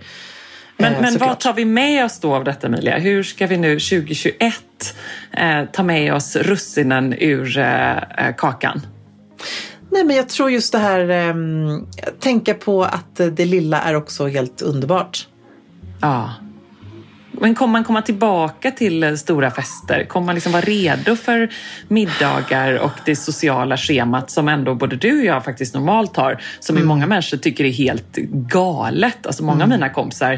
Men, 0.78 0.94
eh, 0.94 1.02
men 1.02 1.18
vad 1.18 1.40
tar 1.40 1.54
vi 1.54 1.66
med 1.66 2.06
oss 2.06 2.20
då 2.20 2.36
av 2.36 2.44
detta 2.44 2.68
Emilia? 2.68 2.98
Hur 2.98 3.24
ska 3.24 3.48
vi 3.48 3.58
nu 3.58 3.80
2021 3.80 4.56
eh, 5.32 5.66
ta 5.74 5.84
med 5.84 6.14
oss 6.14 6.36
russinen 6.36 7.16
ur 7.20 7.58
eh, 7.58 7.98
eh, 7.98 8.36
kakan? 8.38 8.82
Nej, 9.92 10.04
men 10.04 10.16
jag 10.16 10.30
tror 10.30 10.52
just 10.52 10.72
det 10.72 10.78
här, 10.78 11.10
eh, 11.10 11.36
tänka 12.20 12.54
på 12.54 12.84
att 12.84 13.16
det 13.16 13.46
lilla 13.46 13.82
är 13.82 13.96
också 13.96 14.28
helt 14.28 14.62
underbart. 14.62 15.28
Ja. 16.02 16.32
Men 17.32 17.56
kommer 17.56 17.72
man 17.72 17.84
komma 17.84 18.02
tillbaka 18.02 18.72
till 18.72 19.18
stora 19.18 19.52
fester? 19.52 20.06
Kommer 20.06 20.26
man 20.26 20.36
liksom 20.36 20.52
vara 20.52 20.62
redo 20.62 21.16
för 21.16 21.50
middagar 21.88 22.80
och 22.80 22.92
det 23.06 23.16
sociala 23.16 23.78
schemat 23.78 24.32
som 24.32 24.48
ändå 24.48 24.76
både 24.76 24.96
du 24.96 25.20
och 25.20 25.26
jag 25.26 25.44
faktiskt 25.44 25.74
normalt 25.74 26.18
har, 26.18 26.42
som 26.60 26.76
mm. 26.76 26.88
många 26.88 27.08
människor 27.08 27.38
tycker 27.38 27.64
är 27.64 27.72
helt 27.72 28.16
galet. 28.32 29.28
Alltså 29.28 29.44
många 29.44 29.56
mm. 29.56 29.64
av 29.64 29.70
mina 29.70 29.90
kompisar 29.90 30.34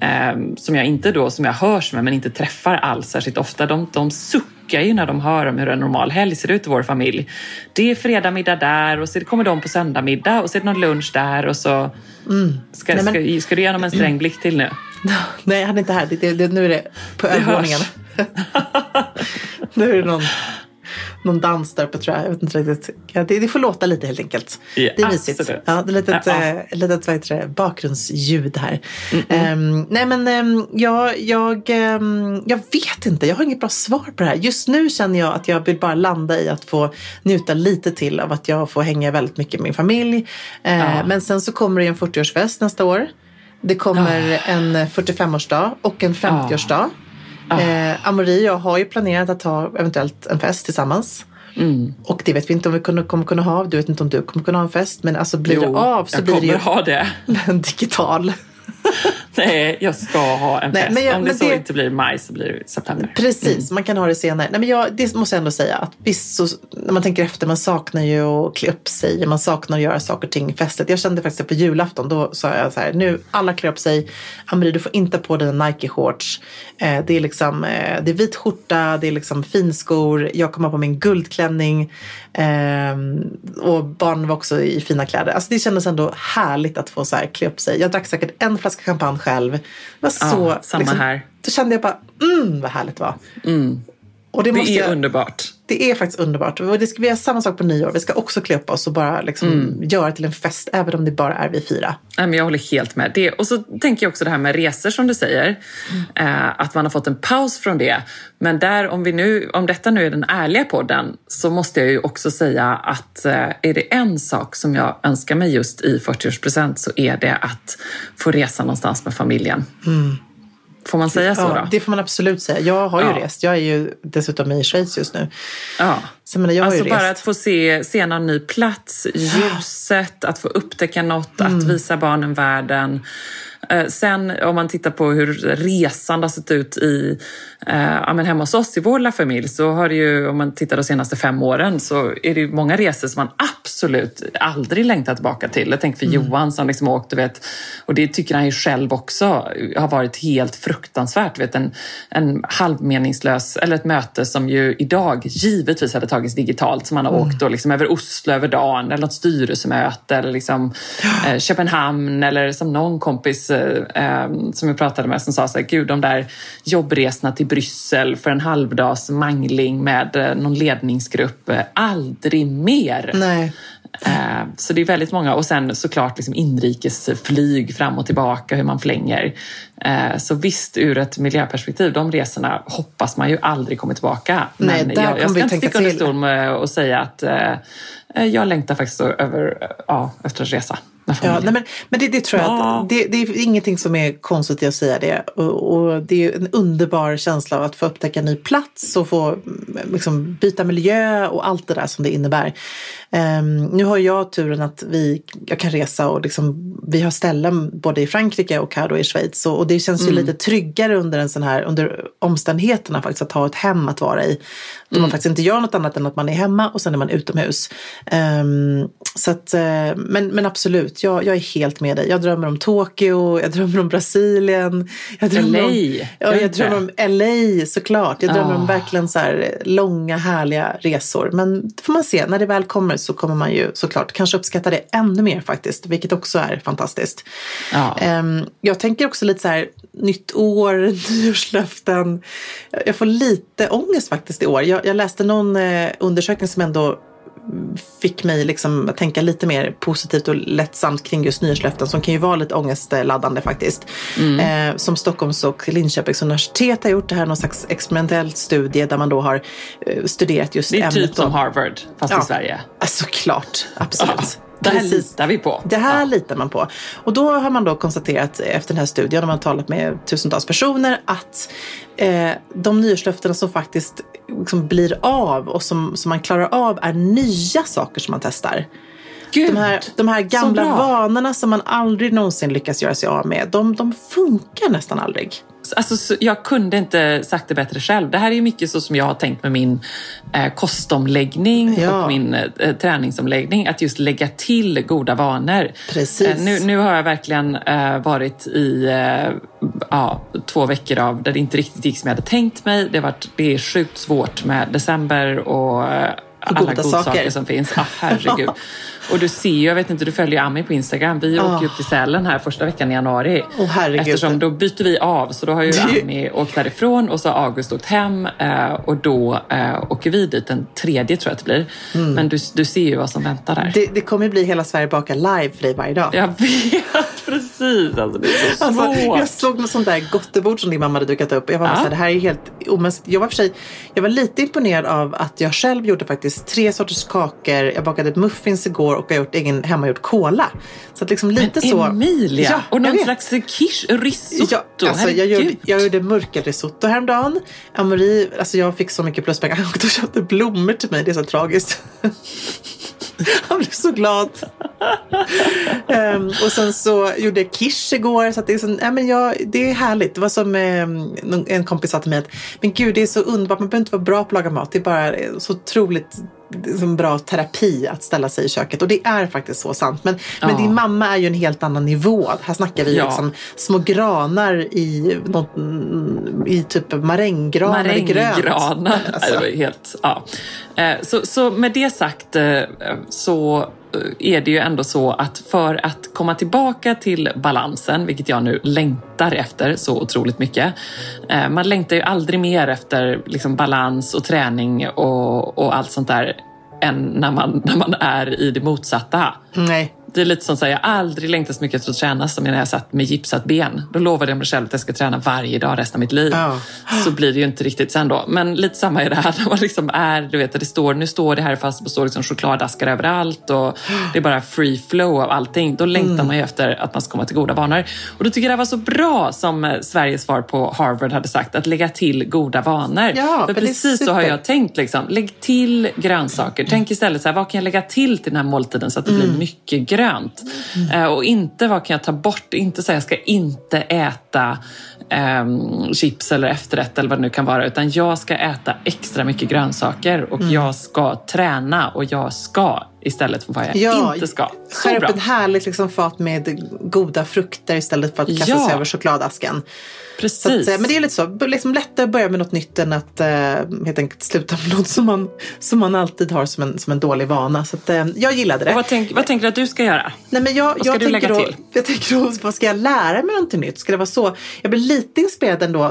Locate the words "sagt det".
287.24-287.54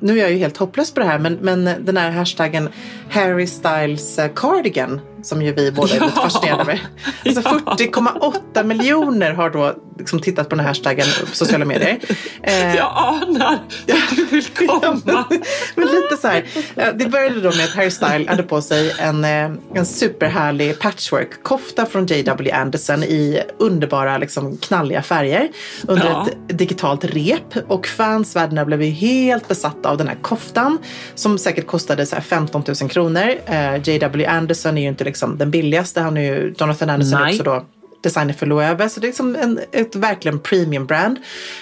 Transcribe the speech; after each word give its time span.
nu 0.00 0.12
är 0.12 0.16
jag 0.16 0.30
ju 0.30 0.38
helt 0.38 0.56
hopplös 0.56 0.90
på 0.90 1.00
det 1.00 1.06
här, 1.06 1.18
men, 1.18 1.38
men 1.40 1.64
den 1.64 1.96
här 1.96 2.10
hashtaggen 2.10 2.68
Harry 3.10 3.46
Styles 3.46 4.18
cardigan 4.34 5.00
som 5.26 5.42
ju 5.42 5.52
vi 5.52 5.72
båda 5.72 5.94
är 5.96 6.00
lite 6.00 6.12
fascinerade 6.12 6.64
med. 6.64 6.78
Alltså 7.26 7.40
40,8 7.40 8.64
miljoner 8.64 9.32
har 9.32 9.50
då 9.50 9.74
liksom 9.98 10.20
tittat 10.20 10.48
på 10.48 10.56
den 10.56 10.60
här 10.64 10.70
hashtaggen 10.70 11.06
på 11.20 11.36
sociala 11.36 11.64
medier. 11.64 11.98
Eh, 12.42 12.74
jag 12.76 12.92
anar 12.96 13.58
vart 13.86 14.16
du 14.16 14.24
vill 14.24 14.44
komma. 14.44 15.24
men 15.74 15.88
lite 15.88 16.16
så 16.20 16.28
här, 16.28 16.44
det 16.92 17.06
började 17.06 17.40
då 17.40 17.50
med 17.56 17.64
att 17.64 17.74
Harry 17.74 17.90
Style 17.90 18.28
hade 18.28 18.42
på 18.42 18.62
sig 18.62 18.94
en, 18.98 19.24
eh, 19.24 19.50
en 19.74 19.86
superhärlig 19.86 20.78
patchwork-kofta 20.78 21.86
från 21.86 22.06
J.W. 22.06 22.52
Anderson 22.52 23.02
i 23.04 23.42
underbara 23.58 24.18
liksom, 24.18 24.56
knalliga 24.56 25.02
färger 25.02 25.48
under 25.88 26.06
Ja. 26.06 26.26
ett 26.48 26.58
digitalt 26.58 27.04
rep. 27.04 27.56
Och 27.68 27.86
fans 27.86 28.36
världen 28.36 28.58
över 28.58 28.66
blev 28.66 28.82
ju 28.82 28.90
helt 28.90 29.48
besatta 29.48 29.88
av 29.90 29.96
den 29.96 30.08
här 30.08 30.16
koftan 30.22 30.78
som 31.14 31.38
säkert 31.38 31.66
kostade 31.66 32.06
så 32.06 32.14
här 32.16 32.22
15 32.22 32.62
000 32.80 32.90
kronor. 32.90 33.34
Eh, 33.46 33.76
J.W. 33.76 34.26
Anderson 34.26 34.78
är 34.78 34.82
ju 34.82 34.88
inte 34.88 35.04
liksom 35.04 35.15
den 35.24 35.50
billigaste. 35.50 36.00
Han 36.00 36.16
är 36.16 36.20
ju, 36.20 36.54
Jonathan 36.58 36.90
Anderson 36.90 37.18
är 37.18 37.24
Nej. 37.24 37.32
också 37.32 37.42
då 37.42 37.64
designer 38.06 38.32
för 38.32 38.46
Loewe. 38.46 38.88
Så 38.88 39.00
det 39.00 39.04
är 39.04 39.08
liksom 39.08 39.36
en, 39.36 39.60
ett 39.72 39.96
verkligen 39.96 40.38
premium 40.38 40.86
brand. 40.86 41.18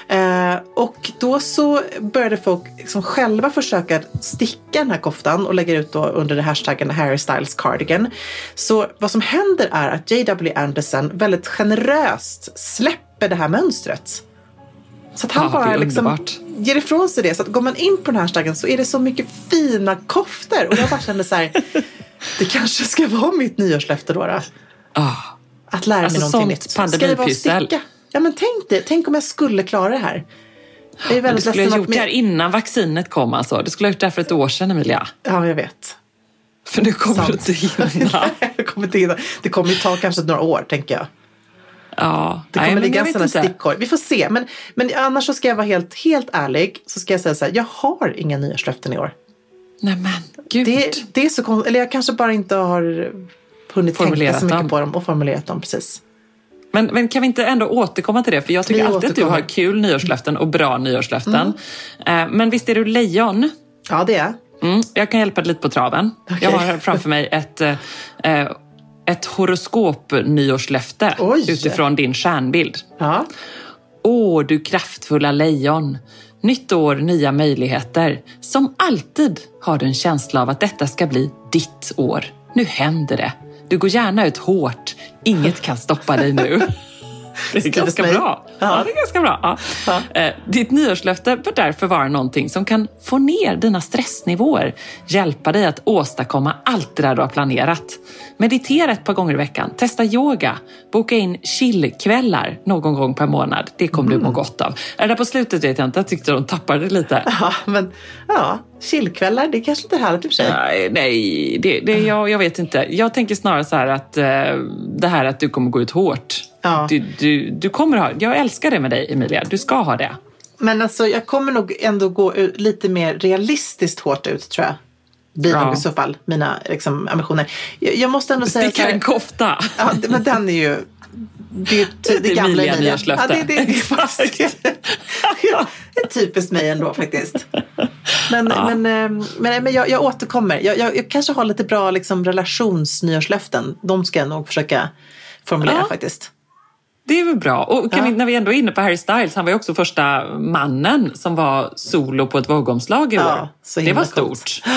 Eh, 0.08 0.54
och 0.76 1.10
då 1.20 1.40
så 1.40 1.80
började 2.00 2.36
folk 2.36 2.62
liksom 2.78 3.02
själva 3.02 3.50
försöka 3.50 4.00
sticka 4.20 4.78
den 4.78 4.90
här 4.90 4.98
koftan 4.98 5.46
och 5.46 5.54
lägga 5.54 5.74
ut 5.74 5.92
då 5.92 6.04
under 6.04 6.36
det 6.36 6.42
hashtaggen 6.42 6.90
Harry 6.90 7.18
Styles 7.18 7.54
cardigan. 7.54 8.10
Så 8.54 8.86
vad 8.98 9.10
som 9.10 9.20
händer 9.20 9.68
är 9.72 9.88
att 9.88 10.10
J.W. 10.10 10.52
Anderson 10.56 11.10
väldigt 11.14 11.46
generöst 11.46 12.58
släpper 12.58 13.28
det 13.28 13.34
här 13.36 13.48
mönstret. 13.48 14.22
Så 15.14 15.26
att 15.26 15.32
han 15.32 15.46
är 15.46 15.50
bara 15.50 15.76
liksom 15.76 16.06
underbart. 16.06 16.38
ger 16.58 16.76
ifrån 16.76 17.08
sig 17.08 17.22
det. 17.22 17.34
Så 17.34 17.42
att 17.42 17.48
går 17.48 17.60
man 17.60 17.76
in 17.76 17.96
på 17.96 18.04
den 18.04 18.14
här 18.14 18.22
hashtaggen 18.22 18.56
så 18.56 18.66
är 18.66 18.76
det 18.76 18.84
så 18.84 18.98
mycket 18.98 19.26
fina 19.50 19.96
koftor. 19.96 20.68
Och 20.68 20.78
jag 20.78 20.88
bara 20.90 21.00
kände 21.00 21.24
så 21.24 21.34
här, 21.34 21.50
det 22.38 22.44
kanske 22.44 22.84
ska 22.84 23.08
vara 23.08 23.32
mitt 23.32 23.58
nyårslöfte 23.58 24.12
då. 24.12 24.26
då. 24.26 24.40
Ah. 24.92 25.12
Att 25.66 25.86
lära 25.86 25.98
mig 25.98 26.04
Alltså 26.04 26.20
någonting 26.20 26.56
sånt 26.56 26.88
nytt. 26.88 26.94
Ska 26.94 27.06
det 27.06 27.14
vara 27.14 27.28
sticka? 27.28 27.80
Ja 28.12 28.20
men 28.20 28.32
tänk 28.32 28.68
dig, 28.68 28.84
tänk 28.86 29.08
om 29.08 29.14
jag 29.14 29.22
skulle 29.22 29.62
klara 29.62 29.88
det 29.88 29.98
här. 29.98 30.24
Jag 31.02 31.10
är 31.10 31.14
Du 31.14 31.20
väldigt 31.20 31.44
skulle 31.44 31.70
ha 31.70 31.76
gjort 31.76 31.88
det 31.88 31.98
här 31.98 32.06
innan 32.06 32.50
vaccinet 32.50 33.10
kom 33.10 33.34
alltså. 33.34 33.62
Du 33.62 33.70
skulle 33.70 33.86
ha 33.86 33.92
gjort 33.92 34.00
det 34.00 34.06
här 34.06 34.10
för 34.10 34.22
ett 34.22 34.32
år 34.32 34.48
sedan 34.48 34.70
Emilia. 34.70 35.08
Ja, 35.22 35.46
jag 35.46 35.54
vet. 35.54 35.96
För 36.66 36.82
nu 36.82 36.92
kommer 36.92 37.16
Sant. 37.16 37.46
du 37.46 37.52
inte 37.52 37.52
hinna. 37.52 38.30
jag 38.56 38.66
kommer 38.66 38.86
inte 38.86 38.98
hinna. 38.98 39.16
Det 39.42 39.48
kommer 39.48 39.70
ju 39.70 39.76
ta 39.76 39.96
kanske 39.96 40.22
några 40.22 40.40
år, 40.40 40.66
tänker 40.68 40.94
jag. 40.94 41.06
Ja. 41.96 42.42
Det 42.50 42.60
Nej, 42.60 42.68
kommer 42.68 42.80
men 42.80 42.90
ligga 42.90 43.06
en 43.06 43.12
sån 43.12 43.28
stickor. 43.28 43.76
Vi 43.78 43.86
får 43.86 43.96
se. 43.96 44.28
Men, 44.30 44.46
men 44.74 44.90
annars 44.96 45.26
så 45.26 45.34
ska 45.34 45.48
jag 45.48 45.56
vara 45.56 45.66
helt, 45.66 45.94
helt 45.94 46.28
ärlig. 46.32 46.78
Så 46.86 47.00
ska 47.00 47.14
jag 47.14 47.20
säga 47.20 47.34
så 47.34 47.44
här, 47.44 47.52
jag 47.54 47.64
har 47.68 48.14
inga 48.16 48.38
nyårslöften 48.38 48.92
i 48.92 48.98
år. 48.98 49.14
Nej 49.84 49.96
men 49.96 50.12
gud. 50.50 50.66
Det, 50.66 51.04
det 51.12 51.24
är 51.24 51.28
så 51.28 51.42
konstigt. 51.42 51.68
Eller 51.68 51.78
jag 51.80 51.92
kanske 51.92 52.12
bara 52.12 52.32
inte 52.32 52.54
har 52.56 53.12
hunnit 53.74 53.98
tänka 53.98 54.16
så 54.32 54.44
mycket 54.44 54.58
dem. 54.58 54.68
på 54.68 54.80
dem 54.80 54.94
och 54.94 55.04
formulerat 55.04 55.46
dem 55.46 55.60
precis. 55.60 56.02
Men, 56.72 56.86
men 56.86 57.08
kan 57.08 57.22
vi 57.22 57.26
inte 57.26 57.44
ändå 57.44 57.66
återkomma 57.66 58.22
till 58.22 58.32
det? 58.32 58.42
För 58.42 58.52
jag 58.52 58.66
tycker 58.66 58.80
Vi 58.80 58.86
alltid 58.86 59.10
att 59.10 59.16
du 59.16 59.22
återkommer. 59.22 59.40
har 59.42 59.48
kul 59.48 59.80
nyårslöften 59.80 60.36
och 60.36 60.48
bra 60.48 60.78
nyårslöften. 60.78 61.52
Eh, 62.06 62.28
Men 62.30 62.50
visst 62.50 62.68
är 62.68 62.74
du 62.74 62.84
lejon? 62.84 63.50
Ja, 63.90 64.04
det 64.04 64.14
är 64.14 64.18
jag. 64.18 64.70
Mm, 64.70 64.82
jag 64.94 65.10
kan 65.10 65.20
hjälpa 65.20 65.40
dig 65.40 65.48
lite 65.48 65.60
på 65.60 65.68
traven. 65.68 66.10
Okej. 66.30 66.38
Jag 66.42 66.50
har 66.50 66.78
framför 66.78 67.08
mig 67.08 67.28
ett, 67.32 67.60
eh, 67.60 67.74
eh, 68.24 68.48
ett 69.06 69.24
horoskop-nyårslöfte 69.24 71.14
utifrån 71.48 71.96
din 71.96 72.14
stjärnbild. 72.14 72.76
Ja. 72.98 73.26
Åh, 74.02 74.44
du 74.46 74.60
kraftfulla 74.60 75.32
lejon! 75.32 75.98
Nytt 76.44 76.72
år, 76.72 76.96
nya 76.96 77.32
möjligheter. 77.32 78.20
Som 78.40 78.74
alltid 78.78 79.40
har 79.60 79.78
du 79.78 79.86
en 79.86 79.94
känsla 79.94 80.42
av 80.42 80.50
att 80.50 80.60
detta 80.60 80.86
ska 80.86 81.06
bli 81.06 81.30
ditt 81.52 81.92
år. 81.96 82.24
Nu 82.54 82.64
händer 82.64 83.16
det. 83.16 83.32
Du 83.68 83.78
går 83.78 83.90
gärna 83.90 84.26
ut 84.26 84.36
hårt. 84.36 84.94
Inget 85.24 85.60
kan 85.60 85.76
stoppa 85.76 86.16
dig 86.16 86.32
nu. 86.32 86.60
Det 87.52 87.66
är 87.66 87.70
ganska 87.70 88.02
bra. 88.02 88.46
Ja. 88.58 88.82
det 88.84 88.90
är 88.90 88.96
ganska 88.96 89.20
bra. 89.20 89.40
Ja. 89.42 89.58
Ja. 89.86 90.20
Eh, 90.20 90.34
Ditt 90.46 90.70
nyårslöfte 90.70 91.36
bör 91.36 91.52
därför 91.56 91.86
vara 91.86 92.08
någonting 92.08 92.48
som 92.50 92.64
kan 92.64 92.88
få 93.02 93.18
ner 93.18 93.56
dina 93.56 93.80
stressnivåer, 93.80 94.74
hjälpa 95.06 95.52
dig 95.52 95.66
att 95.66 95.80
åstadkomma 95.84 96.54
allt 96.64 96.96
det 96.96 97.02
där 97.02 97.14
du 97.14 97.20
har 97.22 97.28
planerat. 97.28 97.84
Meditera 98.36 98.92
ett 98.92 99.04
par 99.04 99.14
gånger 99.14 99.34
i 99.34 99.36
veckan, 99.36 99.70
testa 99.76 100.04
yoga, 100.04 100.58
boka 100.92 101.16
in 101.16 101.38
chillkvällar 101.42 102.58
någon 102.66 102.94
gång 102.94 103.14
per 103.14 103.26
månad. 103.26 103.70
Det 103.76 103.88
kommer 103.88 104.10
du 104.10 104.18
må 104.18 104.30
gott 104.30 104.60
av. 104.60 104.74
Det 104.98 105.06
där 105.06 105.14
på 105.14 105.24
slutet 105.24 105.64
vet 105.64 105.78
jag 105.78 105.88
inte, 105.88 105.98
jag 105.98 106.08
tyckte 106.08 106.32
de 106.32 106.44
tappade 106.46 106.88
lite. 106.88 107.22
ja, 107.40 107.52
men 107.64 107.92
ja, 108.28 108.58
chillkvällar, 108.80 109.48
det 109.48 109.58
är 109.58 109.64
kanske 109.64 109.84
inte 109.84 109.96
är 109.96 110.00
härligt 110.00 110.24
i 110.24 110.28
och 110.28 110.32
för 110.32 110.36
sig. 110.36 110.50
Nej, 110.50 110.88
nej 110.90 111.58
det, 111.62 111.80
det, 111.80 111.98
jag, 111.98 112.30
jag 112.30 112.38
vet 112.38 112.58
inte. 112.58 112.86
Jag 112.90 113.14
tänker 113.14 113.34
snarare 113.34 113.64
så 113.64 113.76
här 113.76 113.86
att 113.86 114.16
eh, 114.16 114.24
det 114.96 115.08
här 115.08 115.24
att 115.24 115.40
du 115.40 115.48
kommer 115.48 115.70
gå 115.70 115.82
ut 115.82 115.90
hårt. 115.90 116.34
Ja. 116.64 116.86
Du, 116.90 116.98
du, 117.18 117.50
du 117.50 117.68
kommer 117.68 117.96
ha, 117.96 118.10
jag 118.18 118.36
älskar 118.36 118.70
det 118.70 118.80
med 118.80 118.90
dig 118.90 119.12
Emilia, 119.12 119.42
du 119.50 119.58
ska 119.58 119.74
ha 119.82 119.96
det. 119.96 120.16
Men 120.58 120.82
alltså, 120.82 121.06
jag 121.06 121.26
kommer 121.26 121.52
nog 121.52 121.72
ändå 121.80 122.08
gå 122.08 122.34
ut 122.34 122.60
lite 122.60 122.88
mer 122.88 123.14
realistiskt 123.18 124.00
hårt 124.00 124.26
ut 124.26 124.48
tror 124.48 124.66
jag. 124.66 124.74
Blir 125.42 125.50
Ja. 125.50 125.64
nog 125.64 125.74
i 125.74 125.76
så 125.76 125.92
fall 125.92 126.16
mina 126.24 126.58
liksom, 126.68 127.08
ambitioner. 127.08 127.50
Jag, 127.80 127.94
jag 127.96 128.10
måste 128.10 128.34
ändå 128.34 128.46
säga 128.46 128.70
Sticka 128.70 128.88
en 128.90 129.00
kofta. 129.00 129.58
ja, 129.78 129.90
men 130.08 130.22
den 130.22 130.48
är 130.48 130.52
ju 130.52 130.76
det, 131.50 131.80
är 131.82 131.88
det, 132.00 132.18
Det 132.18 132.34
gamla 132.34 132.50
Emilia 132.50 132.74
Emilia. 132.74 132.90
nyårslöfte. 132.92 133.26
Ja, 133.28 133.34
det, 133.46 133.54
det, 133.54 133.64
det, 133.64 133.70
Exakt. 133.72 134.40
ja, 135.52 135.66
det 135.94 136.00
är 136.00 136.06
typiskt 136.06 136.52
mig 136.52 136.68
ändå 136.68 136.94
faktiskt. 136.94 137.46
Men, 138.30 138.44
men, 138.44 138.86
eh, 138.86 139.24
men, 139.38 139.64
men 139.64 139.72
jag, 139.72 139.88
jag 139.88 140.02
återkommer. 140.02 140.60
Jag, 140.60 140.78
jag, 140.78 140.96
jag 140.96 141.10
kanske 141.10 141.32
har 141.32 141.44
lite 141.44 141.64
bra 141.64 141.90
liksom, 141.90 142.24
relationsnyårslöften. 142.24 143.76
De 143.82 144.04
ska 144.04 144.18
jag 144.18 144.28
nog 144.28 144.46
försöka 144.46 144.88
formulera 145.44 145.76
Ja. 145.76 145.86
faktiskt. 145.88 146.30
Det 147.06 147.20
är 147.20 147.24
väl 147.24 147.36
bra. 147.36 147.64
Och 147.64 147.92
kan 147.92 148.04
Ja. 148.04 148.10
vi, 148.10 148.16
när 148.16 148.26
vi 148.26 148.34
ändå 148.34 148.52
är 148.52 148.56
inne 148.56 148.72
på 148.72 148.80
Harry 148.80 148.96
Styles, 148.96 149.34
han 149.34 149.44
var 149.44 149.50
ju 149.52 149.56
också 149.56 149.74
första 149.74 150.24
mannen 150.38 151.10
som 151.14 151.34
var 151.34 151.72
solo 151.76 152.26
på 152.26 152.38
ett 152.38 152.48
vågomslag 152.50 153.12
i 153.12 153.16
Ja, 153.16 153.34
år. 153.42 153.48
så 153.62 153.80
det 153.80 153.92
var 153.92 154.04
coolt. 154.04 154.38
stort. 154.38 154.62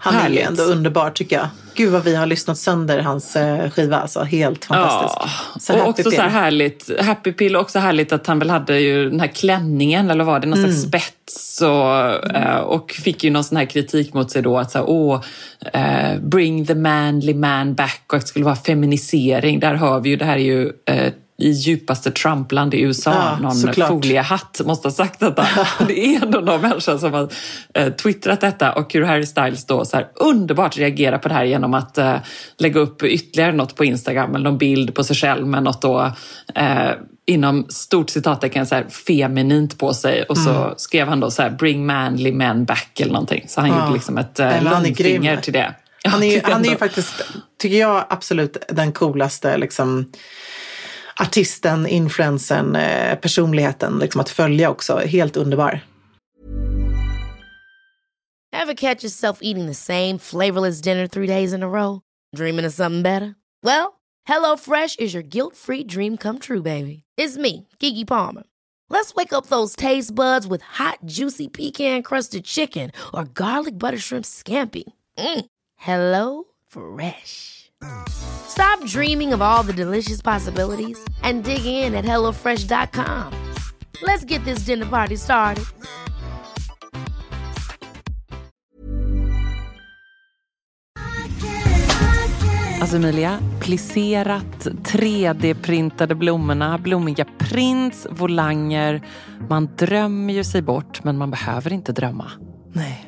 Han 0.00 0.14
är 0.14 0.18
Härligt. 0.20 0.46
ändå 0.48 0.62
underbar 0.62 1.10
tycker 1.10 1.36
jag. 1.36 1.48
Gud 1.74 1.92
vad 1.92 2.04
vi 2.04 2.14
har 2.16 2.26
lyssnat 2.26 2.58
sönder 2.58 2.98
hans 2.98 3.36
eh, 3.36 3.70
skiva. 3.70 3.96
Alltså, 4.00 4.22
helt 4.22 4.64
fantastisk. 4.64 5.14
Ja, 5.20 5.60
Så 5.60 5.80
och 5.82 5.88
också 5.88 6.02
pill. 6.02 6.12
så 6.12 6.22
här 6.22 6.28
härligt, 6.28 6.90
Happy 7.00 7.32
Pill, 7.32 7.56
och 7.56 7.62
också 7.62 7.78
härligt 7.78 8.12
att 8.12 8.26
han 8.26 8.38
väl 8.38 8.50
hade 8.50 8.80
ju 8.80 9.10
den 9.10 9.20
här 9.20 9.26
klänningen, 9.26 10.10
eller 10.10 10.24
vad 10.24 10.32
var 10.34 10.40
det, 10.40 10.46
någon 10.46 10.58
Mm. 10.58 10.72
slags 10.72 10.88
spets 10.88 11.62
och, 11.62 12.36
eh, 12.36 12.56
och 12.60 12.90
fick 12.92 13.24
ju 13.24 13.30
någon 13.30 13.44
sån 13.44 13.56
här 13.56 13.64
kritik 13.64 14.14
mot 14.14 14.30
sig 14.30 14.42
då 14.42 14.58
att 14.58 14.70
så 14.70 14.78
här, 14.78 14.84
åh, 14.88 15.20
eh, 15.72 16.18
bring 16.20 16.66
the 16.66 16.74
manly 16.74 17.34
man 17.34 17.74
back 17.74 18.02
och 18.06 18.14
att 18.14 18.20
det 18.22 18.28
skulle 18.28 18.44
vara 18.44 18.56
feminisering. 18.56 19.60
Där 19.60 19.74
hör 19.74 20.00
vi 20.00 20.10
ju, 20.10 20.16
det 20.16 20.24
här 20.24 20.36
är 20.36 20.38
ju 20.38 20.72
eh, 20.86 21.12
i 21.42 21.50
djupaste 21.50 22.10
Trumpland 22.10 22.74
i 22.74 22.80
USA, 22.80 23.12
Ja, 23.14 23.38
någon 23.42 23.54
såklart. 23.54 23.88
foliehatt 23.88 24.60
måste 24.64 24.88
ha 24.88 24.92
sagt 24.92 25.20
detta. 25.20 25.46
det 25.88 25.98
är 26.06 26.22
ändå 26.22 26.40
någon 26.40 26.60
människa 26.60 26.98
som 26.98 27.12
har 27.12 27.28
eh, 27.74 27.88
twittrat 27.92 28.40
detta 28.40 28.72
och 28.72 28.92
hur 28.92 29.02
Harry 29.02 29.26
Styles 29.26 29.66
då 29.66 29.84
så 29.84 29.96
här 29.96 30.08
underbart 30.14 30.76
reagerar 30.78 31.18
på 31.18 31.28
det 31.28 31.34
här 31.34 31.44
genom 31.44 31.74
att 31.74 31.98
eh, 31.98 32.16
lägga 32.58 32.80
upp 32.80 33.02
ytterligare 33.02 33.52
något 33.52 33.76
på 33.76 33.84
Instagram 33.84 34.34
eller 34.34 34.44
någon 34.50 34.58
bild 34.58 34.94
på 34.94 35.04
sig 35.04 35.16
själv 35.16 35.46
med 35.46 35.62
något 35.62 35.82
då 35.82 36.12
eh, 36.54 36.90
inom 37.26 37.66
stort 37.68 38.10
citattecken 38.10 38.66
så 38.66 38.74
här 38.74 38.84
feminint 39.06 39.78
på 39.78 39.94
sig 39.94 40.22
och 40.22 40.38
så 40.38 40.50
Mm. 40.50 40.74
skrev 40.76 41.08
han 41.08 41.20
då 41.20 41.30
så 41.30 41.42
här 41.42 41.50
bring 41.50 41.86
manly 41.86 42.32
men 42.32 42.64
back 42.64 43.00
eller 43.00 43.12
någonting. 43.12 43.44
Så 43.48 43.60
han 43.60 43.70
Ja. 43.70 43.80
gjorde 43.80 43.92
liksom 43.94 44.18
ett 44.18 44.40
eh, 44.40 44.62
långfinger 44.62 45.36
till 45.36 45.52
det. 45.52 45.74
Ja, 46.02 46.10
Han 46.10 46.22
är, 46.22 46.26
ju, 46.34 46.40
han 46.44 46.64
är 46.64 46.70
ju 46.70 46.76
faktiskt, 46.76 47.14
tycker 47.60 47.76
jag, 47.80 48.04
absolut 48.10 48.56
den 48.68 48.92
coolaste 48.92 49.58
liksom, 49.58 50.12
artisten, 51.20 51.86
influensen, 51.86 52.76
eh, 52.76 53.18
personligheten 53.18 53.98
liksom, 53.98 54.20
att 54.20 54.30
följa 54.30 54.70
också. 54.70 54.98
Helt 54.98 55.36
underbar. 55.36 55.80
Ever 58.52 58.74
catch 58.74 59.04
yourself 59.04 59.38
eating 59.42 59.66
the 59.66 59.74
same 59.74 60.18
flavorless 60.18 60.80
dinner 60.80 61.06
three 61.06 61.26
days 61.26 61.52
in 61.52 61.62
a 61.62 61.68
row? 61.68 62.00
Dreaming 62.36 62.66
of 62.66 62.72
something 62.72 63.02
better? 63.02 63.34
Well, 63.62 63.92
Hello 64.24 64.56
Fresh 64.56 64.96
is 64.98 65.14
your 65.14 65.22
guilt-free 65.22 65.84
dream 65.84 66.16
come 66.16 66.38
true, 66.38 66.62
baby. 66.62 67.02
It's 67.16 67.36
me, 67.36 67.66
Gigi 67.78 68.04
Palmer. 68.04 68.42
Let's 68.90 69.14
wake 69.14 69.32
up 69.32 69.46
those 69.46 69.76
taste 69.76 70.14
buds 70.14 70.46
with 70.46 70.62
hot, 70.62 70.98
juicy 71.04 71.48
pecan-crusted 71.48 72.44
chicken 72.44 72.90
or 73.12 73.24
garlic 73.24 73.78
butter 73.78 73.98
shrimp 73.98 74.24
scampi. 74.24 74.84
Mm. 75.18 75.44
Hello 75.76 76.44
Fresh. 76.66 77.70
Stop 78.48 78.84
dreaming 78.84 79.34
of 79.34 79.40
all 79.40 79.62
the 79.62 79.72
delicious 79.72 80.22
possibilities 80.22 80.98
and 81.22 81.44
dig 81.44 81.64
in 81.66 81.94
at 81.94 82.04
HelloFresh.com. 82.04 83.32
Let's 84.02 84.24
get 84.24 84.44
this 84.44 84.58
dinner 84.66 84.86
party 84.86 85.16
started. 85.16 85.64
Alltså 92.80 92.96
Emilia, 92.96 93.38
plisserat, 93.60 94.66
3D-printade 94.84 96.14
blommorna, 96.14 96.78
blommiga 96.78 97.24
prints, 97.38 98.06
volanger. 98.10 99.02
Man 99.48 99.68
drömmer 99.76 100.32
ju 100.32 100.44
sig 100.44 100.62
bort, 100.62 101.04
men 101.04 101.18
man 101.18 101.30
behöver 101.30 101.72
inte 101.72 101.92
drömma. 101.92 102.30
Nej, 102.72 103.07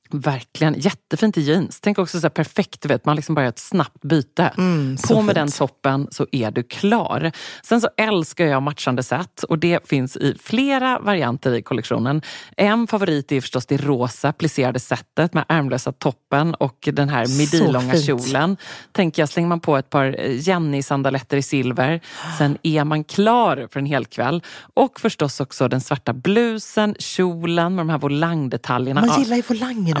Verkligen, 0.13 0.75
jättefint 0.77 1.37
i 1.37 1.41
jeans. 1.41 1.79
Tänk 1.81 1.99
också 1.99 2.19
så 2.19 2.29
perfekt, 2.29 2.85
vet, 2.85 3.05
man 3.05 3.15
liksom 3.15 3.35
bara 3.35 3.41
gör 3.41 3.49
ett 3.49 3.59
snabbt 3.59 4.01
byte. 4.01 4.53
Mm, 4.57 4.97
På 5.07 5.15
med 5.15 5.25
fint. 5.25 5.35
den 5.35 5.51
toppen 5.51 6.07
så 6.11 6.27
är 6.31 6.51
du 6.51 6.63
klar. 6.63 7.31
Sen 7.63 7.81
så 7.81 7.89
älskar 7.97 8.45
jag 8.45 8.63
matchande 8.63 9.03
set 9.03 9.43
och 9.43 9.59
det 9.59 9.87
finns 9.89 10.17
i 10.17 10.37
flera 10.43 10.99
varianter 10.99 11.53
i 11.53 11.61
kollektionen. 11.61 12.21
En 12.57 12.87
favorit 12.87 13.31
är 13.31 13.41
förstås 13.41 13.65
det 13.65 13.77
rosa 13.77 14.33
plisserade 14.33 14.79
setet 14.79 15.33
med 15.33 15.45
ärmlösa 15.47 15.91
toppen 15.91 16.55
och 16.55 16.89
den 16.93 17.09
här 17.09 17.37
midilånga 17.37 17.95
kjolen. 17.95 18.57
Tänker 18.91 19.21
jag, 19.21 19.29
slänger 19.29 19.49
man 19.49 19.59
på 19.59 19.77
ett 19.77 19.89
par 19.89 20.05
Jenny-sandaletter 20.29 21.37
i 21.37 21.41
silver, 21.41 22.01
sen 22.37 22.57
är 22.63 22.83
man 22.83 23.03
klar 23.03 23.67
för 23.71 23.79
en 23.79 23.85
hel 23.85 24.05
kväll. 24.05 24.43
Och 24.73 24.99
förstås 24.99 25.39
också 25.39 25.67
den 25.67 25.81
svarta 25.81 26.13
blusen, 26.13 26.95
kjolen 26.99 27.75
med 27.75 27.85
de 27.85 27.89
här 27.89 27.97
volangdetaljerna. 27.97 29.01
Man 29.05 29.19
gillar 29.21 29.35
ju 29.35 29.43
volangerna 29.47 30.00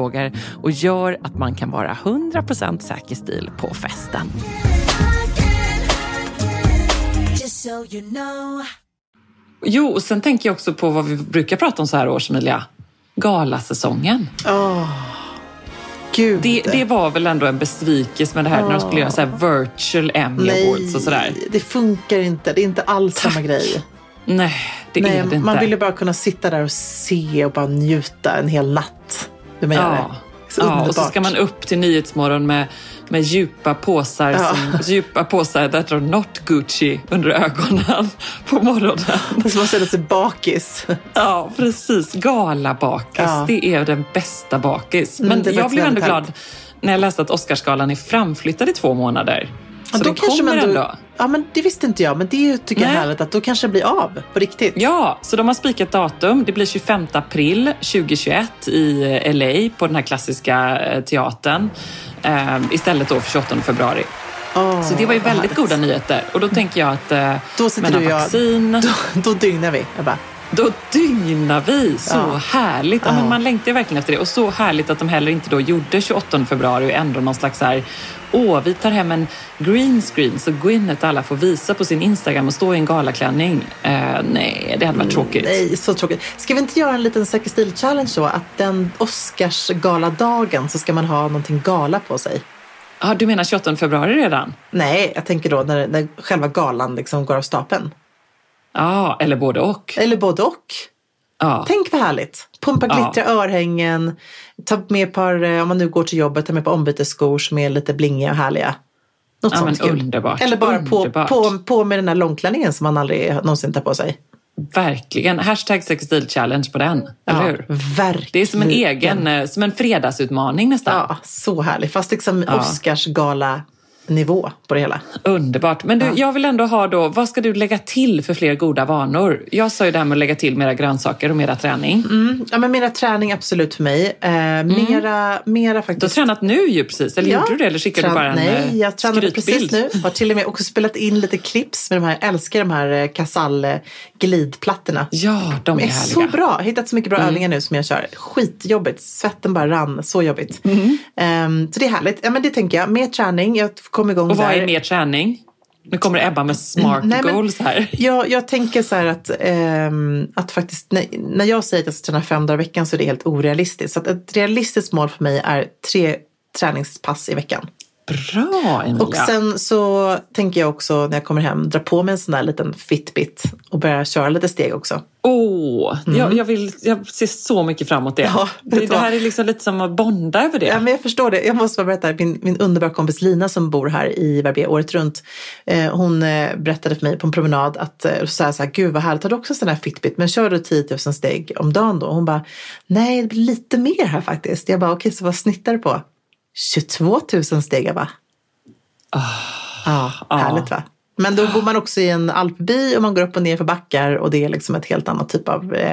frågor 0.01 0.31
och 0.63 0.71
gör 0.71 1.17
att 1.23 1.35
man 1.35 1.55
kan 1.55 1.71
vara 1.71 1.97
100% 2.03 2.79
säker 2.79 3.15
stil 3.15 3.49
på 3.57 3.73
festen. 3.73 4.27
Jo, 9.65 9.87
och 9.87 10.03
sen 10.03 10.21
tänker 10.21 10.49
jag 10.49 10.53
också 10.53 10.73
på 10.73 10.89
vad 10.89 11.05
vi 11.05 11.17
brukar 11.17 11.57
prata 11.57 11.81
om 11.81 11.87
så 11.87 11.97
här 11.97 12.09
års, 12.09 12.29
Emilia. 12.29 12.63
Galasäsongen. 13.15 14.29
Oh. 14.45 14.89
Gud. 16.15 16.41
Det, 16.41 16.61
det, 16.71 16.85
var 16.85 17.09
väl 17.09 17.27
ändå 17.27 17.45
en 17.45 17.57
besvikelse 17.57 18.35
med 18.35 18.45
det 18.45 18.49
här 18.49 18.61
oh. 18.61 18.65
när 18.65 18.71
de 18.73 18.81
skulle 18.81 18.99
göra 18.99 19.11
så 19.11 19.21
här 19.21 19.27
virtual 19.27 20.11
Emmy 20.13 20.43
Nej, 20.43 20.67
Awards 20.67 20.95
och 20.95 21.01
sådär. 21.01 21.33
det 21.51 21.59
funkar 21.59 22.19
inte. 22.19 22.53
Det 22.53 22.61
är 22.61 22.63
inte 22.63 22.81
alls 22.81 23.21
Tack. 23.21 23.33
samma 23.33 23.45
grej. 23.45 23.83
Nej, 24.25 24.53
det 24.93 25.01
Nej, 25.01 25.11
är 25.11 25.17
det 25.17 25.23
inte. 25.23 25.39
Man 25.39 25.59
vill 25.59 25.69
ju 25.69 25.77
bara 25.77 25.91
kunna 25.91 26.13
sitta 26.13 26.49
där 26.49 26.63
och 26.63 26.71
se 26.71 27.45
och 27.45 27.51
bara 27.51 27.67
njuta 27.67 28.37
en 28.37 28.47
hel 28.47 28.73
natt 28.73 29.29
hur 29.61 29.67
man 29.67 29.77
gör 29.77 29.91
det. 29.91 30.15
Så 30.51 30.61
ja, 30.61 30.87
och 30.87 30.95
så 30.95 31.01
ska 31.01 31.21
man 31.21 31.35
upp 31.35 31.67
till 31.67 31.79
Nyhetsmorgon 31.79 32.45
med, 32.45 32.67
med 33.09 33.21
djupa 33.21 33.73
påsar, 33.73 34.31
ja. 34.31 34.55
som, 34.55 34.79
djupa 34.93 35.23
påsar 35.23 35.67
that 35.67 35.91
are 35.91 35.99
not 35.99 36.39
Gucci 36.45 37.01
under 37.09 37.29
ögonen 37.29 38.09
på 38.45 38.61
morgonen. 38.61 39.05
Så 39.51 39.57
man 39.57 39.67
känner 39.67 39.85
sig 39.85 39.99
bakis. 39.99 40.87
Ja, 41.13 41.51
precis. 41.57 42.13
Galabakis. 42.13 43.17
Ja. 43.17 43.45
Det 43.47 43.65
är 43.65 43.85
den 43.85 44.05
bästa 44.13 44.59
bakis. 44.59 45.19
Men 45.19 45.41
mm, 45.41 45.55
jag 45.55 45.69
blev 45.69 45.85
ändå 45.85 46.01
glad 46.01 46.33
när 46.81 46.91
jag 46.91 47.01
läste 47.01 47.21
att 47.21 47.29
Oscarsgalan 47.29 47.91
är 47.91 47.95
framflyttad 47.95 48.69
i 48.69 48.73
två 48.73 48.93
månader. 48.93 49.49
Så 49.83 49.97
ja, 49.97 50.03
då 50.03 50.13
kanske 50.13 50.43
man 50.43 50.57
då, 50.57 50.63
ändå. 50.63 50.95
Ja, 51.21 51.27
men 51.27 51.45
det 51.53 51.61
visste 51.61 51.85
inte 51.85 52.03
jag. 52.03 52.17
Men 52.17 52.27
det 52.27 52.57
tycker 52.57 52.81
Nej. 52.81 52.89
jag 52.89 52.95
är 52.95 53.01
härligt 53.01 53.21
att 53.21 53.31
då 53.31 53.41
kanske 53.41 53.67
det 53.67 53.71
blir 53.71 53.85
av 53.85 54.21
på 54.33 54.39
riktigt. 54.39 54.73
Ja, 54.77 55.19
så 55.21 55.35
de 55.35 55.47
har 55.47 55.53
spikat 55.53 55.91
datum. 55.91 56.43
Det 56.43 56.51
blir 56.51 56.65
25 56.65 57.07
april 57.11 57.73
2021 57.73 58.67
i 58.67 59.33
LA 59.33 59.69
på 59.77 59.87
den 59.87 59.95
här 59.95 60.01
klassiska 60.01 60.79
eh, 60.79 61.03
teatern. 61.03 61.69
Eh, 62.21 62.61
istället 62.71 63.09
då 63.09 63.19
för 63.19 63.31
28 63.31 63.55
februari. 63.55 64.03
Oh, 64.55 64.81
så 64.81 64.95
det 64.95 65.05
var 65.05 65.13
ju 65.13 65.19
väldigt 65.19 65.41
härligt. 65.41 65.55
goda 65.55 65.77
nyheter. 65.77 66.23
Och 66.33 66.39
då 66.39 66.47
tänker 66.47 66.79
jag 66.79 66.93
att 66.93 67.11
eh, 67.11 67.35
då 67.57 67.69
sitter 67.69 67.99
du 67.99 68.07
vaccin... 68.07 68.73
Jag, 68.73 68.83
då, 69.13 69.31
då 69.31 69.33
dygnar 69.33 69.71
vi. 69.71 69.85
Jag 69.95 70.05
bara. 70.05 70.17
Då 70.51 70.69
dygnar 70.91 71.61
vi! 71.61 71.97
Så 71.97 72.17
ja. 72.17 72.35
härligt! 72.35 73.01
Ja, 73.05 73.11
men 73.13 73.29
man 73.29 73.43
längtar 73.43 73.73
verkligen 73.73 73.99
efter 73.99 74.13
det. 74.13 74.19
Och 74.19 74.27
så 74.27 74.49
härligt 74.49 74.89
att 74.89 74.99
de 74.99 75.09
heller 75.09 75.31
inte 75.31 75.49
då 75.49 75.61
gjorde 75.61 76.01
28 76.01 76.45
februari 76.45 76.85
och 76.85 76.91
ändå 76.91 77.19
någon 77.19 77.35
slags 77.35 77.59
så 77.59 77.65
här 77.65 77.83
åh, 78.31 78.61
vi 78.63 78.73
tar 78.73 78.91
hem 78.91 79.11
en 79.11 79.27
green 79.57 80.01
screen 80.01 80.39
så 80.39 80.51
Gwyneth 80.51 81.05
alla 81.05 81.23
får 81.23 81.35
visa 81.35 81.73
på 81.73 81.85
sin 81.85 82.01
Instagram 82.01 82.47
och 82.47 82.53
stå 82.53 82.73
i 82.73 82.77
en 82.77 82.85
galaklänning. 82.85 83.55
Uh, 83.85 84.21
nej, 84.31 84.75
det 84.79 84.85
hade 84.85 84.97
varit 84.97 85.11
tråkigt. 85.11 85.43
Nej, 85.43 85.77
så 85.77 85.93
tråkigt. 85.93 86.21
Ska 86.37 86.53
vi 86.53 86.59
inte 86.59 86.79
göra 86.79 86.93
en 86.93 87.03
liten 87.03 87.25
Säker 87.25 87.49
stil-challenge 87.49 88.13
då? 88.15 88.25
Att 88.25 88.57
den 88.57 88.91
Oscarsgaladagen 88.97 90.69
så 90.69 90.79
ska 90.79 90.93
man 90.93 91.05
ha 91.05 91.21
någonting 91.21 91.61
gala 91.65 91.99
på 91.99 92.17
sig. 92.17 92.41
Ja, 93.01 93.13
du 93.13 93.27
menar 93.27 93.43
28 93.43 93.75
februari 93.75 94.13
redan? 94.13 94.53
Nej, 94.71 95.11
jag 95.15 95.25
tänker 95.25 95.49
då 95.49 95.63
när, 95.63 95.87
när 95.87 96.07
själva 96.17 96.47
galan 96.47 96.95
liksom 96.95 97.25
går 97.25 97.35
av 97.35 97.41
stapeln. 97.41 97.93
Ja, 98.73 99.17
eller 99.19 99.35
både 99.35 99.59
och. 99.59 99.93
Eller 99.97 100.17
både 100.17 100.41
och. 100.41 100.65
Ja. 101.41 101.65
Tänk 101.67 101.91
vad 101.91 102.01
härligt. 102.01 102.47
Pumpa 102.61 102.87
glittriga 102.87 103.25
ja. 103.25 103.43
örhängen. 103.43 104.15
Ta 104.65 104.81
med 104.87 105.07
ett 105.07 105.13
par, 105.13 105.43
eh, 105.43 105.61
om 105.61 105.67
man 105.67 105.77
nu 105.77 105.89
går 105.89 106.03
till 106.03 106.17
jobbet, 106.17 106.45
ta 106.45 106.53
med 106.53 106.61
ett 106.61 106.65
par 106.65 106.71
ombytesskor 106.71 107.37
som 107.37 107.57
är 107.57 107.69
lite 107.69 107.93
blingiga 107.93 108.29
och 108.29 108.37
härliga. 108.37 108.75
Något 109.43 109.53
ja, 109.53 109.59
sånt 109.59 109.81
kul. 109.81 109.99
Underbart. 109.99 110.41
Eller 110.41 110.57
bara 110.57 110.77
underbart. 110.77 111.29
På, 111.29 111.43
på, 111.43 111.59
på 111.59 111.83
med 111.83 111.97
den 111.97 112.07
här 112.07 112.15
långklänningen 112.15 112.73
som 112.73 112.83
man 112.83 112.97
aldrig 112.97 113.33
någonsin 113.35 113.73
tar 113.73 113.81
på 113.81 113.95
sig. 113.95 114.17
Verkligen. 114.73 115.39
Hashtag 115.39 115.83
challenge 116.29 116.69
på 116.71 116.77
den. 116.77 117.09
Ja, 117.25 117.33
eller 117.33 117.51
hur? 117.51 117.65
Verkligen. 117.97 118.29
Det 118.33 118.41
är 118.41 118.45
som 118.45 118.61
en 118.61 118.69
egen, 118.69 119.27
eh, 119.27 119.45
som 119.45 119.63
en 119.63 119.71
fredagsutmaning 119.71 120.69
nästan. 120.69 121.05
Ja, 121.09 121.17
så 121.23 121.61
härligt. 121.61 121.91
Fast 121.91 122.11
liksom 122.11 122.43
ja. 122.47 122.59
Oscarsgala 122.59 123.61
nivå 124.11 124.51
på 124.67 124.73
det 124.73 124.79
hela. 124.79 125.01
Underbart. 125.23 125.83
Men 125.83 125.99
du, 125.99 126.05
ja. 126.05 126.11
jag 126.15 126.33
vill 126.33 126.45
ändå 126.45 126.65
ha 126.65 126.87
då, 126.87 127.07
vad 127.07 127.29
ska 127.29 127.41
du 127.41 127.53
lägga 127.53 127.77
till 127.77 128.23
för 128.23 128.33
fler 128.33 128.55
goda 128.55 128.85
vanor? 128.85 129.43
Jag 129.51 129.71
sa 129.71 129.85
ju 129.85 129.91
det 129.91 129.97
här 129.97 130.05
med 130.05 130.15
att 130.15 130.19
lägga 130.19 130.35
till 130.35 130.57
mera 130.57 130.73
grönsaker 130.73 131.29
och 131.29 131.35
mera 131.35 131.55
träning. 131.55 132.03
Mm. 132.09 132.45
Ja, 132.51 132.57
men 132.57 132.71
mera 132.71 132.89
träning 132.89 133.31
absolut 133.31 133.75
för 133.75 133.83
mig. 133.83 134.17
Eh, 134.21 134.31
mm. 134.31 134.67
mera, 134.67 135.39
mera 135.45 135.81
faktiskt. 135.81 135.99
Du 135.99 136.05
har 136.05 136.25
tränat 136.25 136.41
nu 136.41 136.69
ju 136.69 136.83
precis, 136.83 137.17
eller 137.17 137.31
ja. 137.31 137.39
gjorde 137.39 137.51
du 137.51 137.57
det? 137.57 137.65
Eller 137.65 137.79
skickade 137.79 138.07
du 138.07 138.13
bara 138.13 138.29
en 138.29 138.35
Nej, 138.35 138.69
eh, 138.69 138.77
jag 138.77 138.97
tränade 138.97 139.31
precis 139.31 139.71
nu. 139.71 139.89
Har 140.03 140.09
till 140.09 140.31
och 140.31 140.37
med 140.37 140.45
också 140.45 140.63
spelat 140.63 140.95
in 140.95 141.19
lite 141.19 141.37
clips 141.37 141.89
med 141.89 142.01
de 142.01 142.05
här, 142.05 142.17
älskar 142.21 142.59
de 142.59 142.71
här 142.71 143.07
Casall 143.07 143.65
eh, 143.65 143.75
glidplattorna. 144.19 145.07
Ja, 145.11 145.53
de 145.63 145.77
är, 145.77 145.81
de 145.81 145.83
är 145.83 145.87
härliga. 145.87 146.13
så 146.13 146.27
bra. 146.27 146.55
Jag 146.59 146.65
hittat 146.65 146.89
så 146.89 146.95
mycket 146.95 147.09
bra 147.09 147.17
mm. 147.17 147.27
övningar 147.27 147.49
nu 147.49 147.61
som 147.61 147.75
jag 147.75 147.85
kör. 147.85 148.07
Skitjobbigt, 148.13 149.01
svetten 149.01 149.53
bara 149.53 149.69
rann, 149.69 150.03
så 150.03 150.23
jobbigt. 150.23 150.65
Mm. 150.65 150.97
Um, 151.45 151.71
så 151.71 151.79
det 151.79 151.85
är 151.85 151.89
härligt. 151.89 152.19
Ja, 152.23 152.29
men 152.29 152.41
det 152.41 152.49
tänker 152.49 152.77
jag. 152.77 152.89
Mer 152.89 153.07
träning, 153.07 153.55
jag 153.55 153.69
kom 154.01 154.09
igång 154.09 154.31
Och 154.31 154.37
vad 154.37 154.47
där. 154.47 154.61
är 154.61 154.65
mer 154.65 154.79
träning? 154.79 155.39
Nu 155.83 155.97
kommer 155.97 156.27
Ebba 156.27 156.43
med 156.43 156.57
smart 156.57 157.03
Nej, 157.05 157.21
goals 157.21 157.59
här. 157.59 157.89
Jag, 157.91 158.29
jag 158.29 158.47
tänker 158.47 158.83
så 158.83 158.95
här 158.95 159.05
att, 159.05 159.29
um, 159.89 160.31
att 160.35 160.51
faktiskt 160.51 160.91
när, 160.91 161.05
när 161.11 161.45
jag 161.45 161.63
säger 161.63 161.83
att 161.83 161.85
jag 161.85 161.95
ska 161.95 162.05
träna 162.11 162.21
fem 162.23 162.45
dagar 162.45 162.61
i 162.61 162.63
veckan 162.63 162.85
så 162.85 162.95
är 162.95 162.97
det 162.97 163.05
helt 163.05 163.25
orealistiskt. 163.27 163.93
Så 163.93 163.99
att 163.99 164.07
ett 164.07 164.35
realistiskt 164.35 164.93
mål 164.93 165.09
för 165.09 165.23
mig 165.23 165.41
är 165.43 165.67
tre 165.91 166.15
träningspass 166.59 167.29
i 167.29 167.33
veckan. 167.35 167.67
Bra 168.11 168.83
Emilia. 168.85 169.05
Och 169.05 169.15
sen 169.15 169.59
så 169.59 170.15
tänker 170.33 170.59
jag 170.59 170.69
också 170.69 171.07
när 171.07 171.17
jag 171.17 171.23
kommer 171.23 171.41
hem 171.41 171.69
dra 171.69 171.79
på 171.79 172.03
mig 172.03 172.11
en 172.11 172.17
sån 172.17 172.31
där 172.31 172.43
liten 172.43 172.73
Fitbit 172.73 173.43
och 173.69 173.79
börja 173.79 174.05
köra 174.05 174.29
lite 174.29 174.49
steg 174.49 174.75
också. 174.75 175.01
Åh, 175.23 175.93
oh, 175.93 175.97
mm. 176.07 176.19
jag, 176.19 176.33
jag, 176.33 176.45
vill, 176.45 176.71
jag 176.81 177.09
ser 177.09 177.27
så 177.27 177.63
mycket 177.63 177.87
fram 177.87 178.03
emot 178.03 178.15
det. 178.15 178.21
Ja, 178.21 178.49
det, 178.61 178.85
det 178.85 178.97
här 178.97 179.11
är 179.11 179.19
liksom 179.19 179.45
lite 179.45 179.63
som 179.63 179.81
att 179.81 179.91
bonda 179.91 180.43
över 180.43 180.59
det. 180.59 180.65
Ja, 180.65 180.79
men 180.79 180.91
jag 180.91 181.01
förstår 181.01 181.31
det. 181.31 181.41
Jag 181.41 181.55
måste 181.55 181.83
bara 181.83 181.97
berätta, 181.97 182.23
min, 182.23 182.39
min 182.41 182.57
underbara 182.57 182.89
kompis 182.89 183.21
Lina 183.21 183.49
som 183.49 183.69
bor 183.69 183.87
här 183.87 184.19
i 184.19 184.41
Verbier 184.41 184.69
året 184.69 184.93
runt. 184.93 185.23
Eh, 185.65 185.95
hon 185.95 186.23
eh, 186.23 186.57
berättade 186.57 186.95
för 186.95 187.05
mig 187.05 187.17
på 187.17 187.27
en 187.27 187.31
promenad 187.31 187.77
att 187.77 188.05
eh, 188.05 188.25
så 188.25 188.43
här, 188.43 188.51
så 188.51 188.63
här, 188.63 188.71
gud 188.71 188.93
vad 188.93 189.03
härligt, 189.03 189.23
har 189.23 189.29
du 189.29 189.35
också 189.35 189.53
en 189.53 189.57
sån 189.57 189.67
här 189.67 189.75
Fitbit? 189.75 190.17
Men 190.17 190.27
kör 190.27 190.49
du 190.49 190.59
10 190.59 190.85
000 190.89 190.99
steg 190.99 191.51
om 191.55 191.73
dagen 191.73 191.99
då? 191.99 192.11
Hon 192.11 192.25
bara, 192.25 192.45
nej 192.87 193.21
det 193.21 193.27
blir 193.27 193.41
lite 193.41 193.77
mer 193.77 194.05
här 194.05 194.21
faktiskt. 194.21 194.69
Jag 194.69 194.79
bara, 194.79 194.91
okej 194.91 194.97
okay, 194.97 195.11
så 195.11 195.25
vad 195.25 195.35
snittar 195.35 195.73
du 195.73 195.79
på? 195.79 196.01
22 196.53 197.21
000 197.33 197.43
steg, 197.43 197.93
va? 197.93 198.07
Ja, 199.85 200.11
härligt 200.29 200.71
va? 200.71 200.83
Men 201.17 201.35
då 201.35 201.47
bor 201.47 201.61
man 201.61 201.75
också 201.75 202.01
i 202.01 202.09
en 202.09 202.29
alpby 202.29 202.95
och 202.95 203.01
man 203.01 203.13
går 203.13 203.21
upp 203.21 203.35
och 203.35 203.41
ner 203.43 203.57
för 203.57 203.63
backar 203.63 204.15
och 204.15 204.31
det 204.31 204.43
är 204.43 204.49
liksom 204.49 204.75
ett 204.75 204.85
helt 204.85 205.07
annat 205.07 205.29
typ 205.29 205.49
av, 205.49 205.73
eh, 205.73 205.91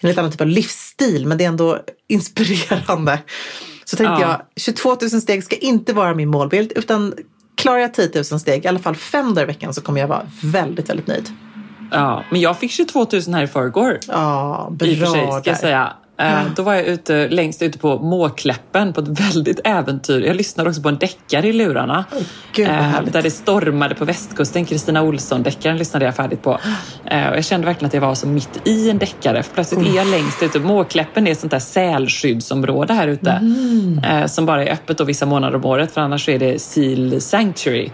en 0.00 0.06
helt 0.06 0.18
annan 0.18 0.30
typ 0.30 0.40
av 0.40 0.46
livsstil. 0.46 1.26
Men 1.26 1.38
det 1.38 1.44
är 1.44 1.48
ändå 1.48 1.78
inspirerande. 2.08 3.18
Så 3.84 3.96
tänkte 3.96 4.22
Ja. 4.22 4.28
jag, 4.28 4.62
22 4.62 4.96
000 5.00 5.10
steg 5.10 5.44
ska 5.44 5.56
inte 5.56 5.92
vara 5.92 6.14
min 6.14 6.28
målbild 6.28 6.72
utan 6.76 7.14
klarar 7.56 7.78
jag 7.78 7.94
10 7.94 8.10
000 8.14 8.24
steg, 8.24 8.64
i 8.64 8.68
alla 8.68 8.78
fall 8.78 8.96
fem 8.96 9.34
dagar 9.34 9.42
i 9.42 9.46
veckan, 9.46 9.74
så 9.74 9.80
kommer 9.80 10.00
jag 10.00 10.08
vara 10.08 10.26
väldigt, 10.42 10.90
väldigt 10.90 11.06
nöjd. 11.06 11.30
Ja, 11.90 12.24
men 12.30 12.40
jag 12.40 12.58
fick 12.58 12.70
22 12.70 13.06
000 13.12 13.22
här 13.34 13.42
i 13.42 13.46
förrgår. 13.46 13.98
Ja, 14.08 14.68
bra 14.70 14.88
I 14.88 14.94
och 14.94 14.98
för 14.98 15.06
sig, 15.06 15.26
ska 15.40 15.50
jag 15.50 15.58
säga. 15.58 15.92
Eh, 16.20 16.40
Då 16.56 16.62
var 16.62 16.74
jag 16.74 16.84
ute, 16.84 17.28
längst 17.28 17.62
ute 17.62 17.78
på 17.78 17.98
Måkläppen 17.98 18.92
på 18.92 19.00
ett 19.00 19.08
väldigt 19.08 19.60
äventyr. 19.64 20.20
Jag 20.20 20.36
lyssnade 20.36 20.70
också 20.70 20.82
på 20.82 20.88
en 20.88 20.98
deckare 20.98 21.48
i 21.48 21.52
lurarna. 21.52 22.04
gud, 22.52 22.68
vad 22.68 22.78
eh, 22.78 23.12
där 23.12 23.22
det 23.22 23.30
stormade 23.30 23.94
på 23.94 24.04
västkusten. 24.04 24.64
Kristina 24.64 25.02
Olsson-deckaren 25.02 25.76
lyssnade 25.78 26.04
jag 26.04 26.16
färdigt 26.16 26.42
på. 26.42 26.58
Eh, 27.04 27.28
och 27.28 27.36
jag 27.36 27.44
kände 27.44 27.66
verkligen 27.66 27.86
att 27.86 27.94
jag 27.94 28.00
var 28.00 28.14
så 28.14 28.26
mitt 28.26 28.60
i 28.64 28.90
en 28.90 28.98
deckare. 28.98 29.42
För 29.42 29.54
plötsligt 29.54 29.88
är 29.88 29.96
jag 29.96 30.06
längst 30.06 30.42
ute. 30.42 30.58
Måkläppen 30.58 31.26
är 31.26 31.32
ett 31.32 31.40
sånt 31.40 31.50
där 31.50 31.58
sälskyddsområde 31.58 32.92
här 32.92 33.08
ute. 33.08 33.30
Mm. 33.30 34.28
Som 34.28 34.46
bara 34.46 34.64
är 34.64 34.72
öppet 34.72 34.98
då 34.98 35.04
vissa 35.04 35.26
månader 35.26 35.56
om 35.56 35.64
året. 35.64 35.92
För 35.92 36.00
annars 36.00 36.28
är 36.28 36.38
det 36.38 36.58
Seal 36.62 37.20
Sanctuary. 37.20 37.90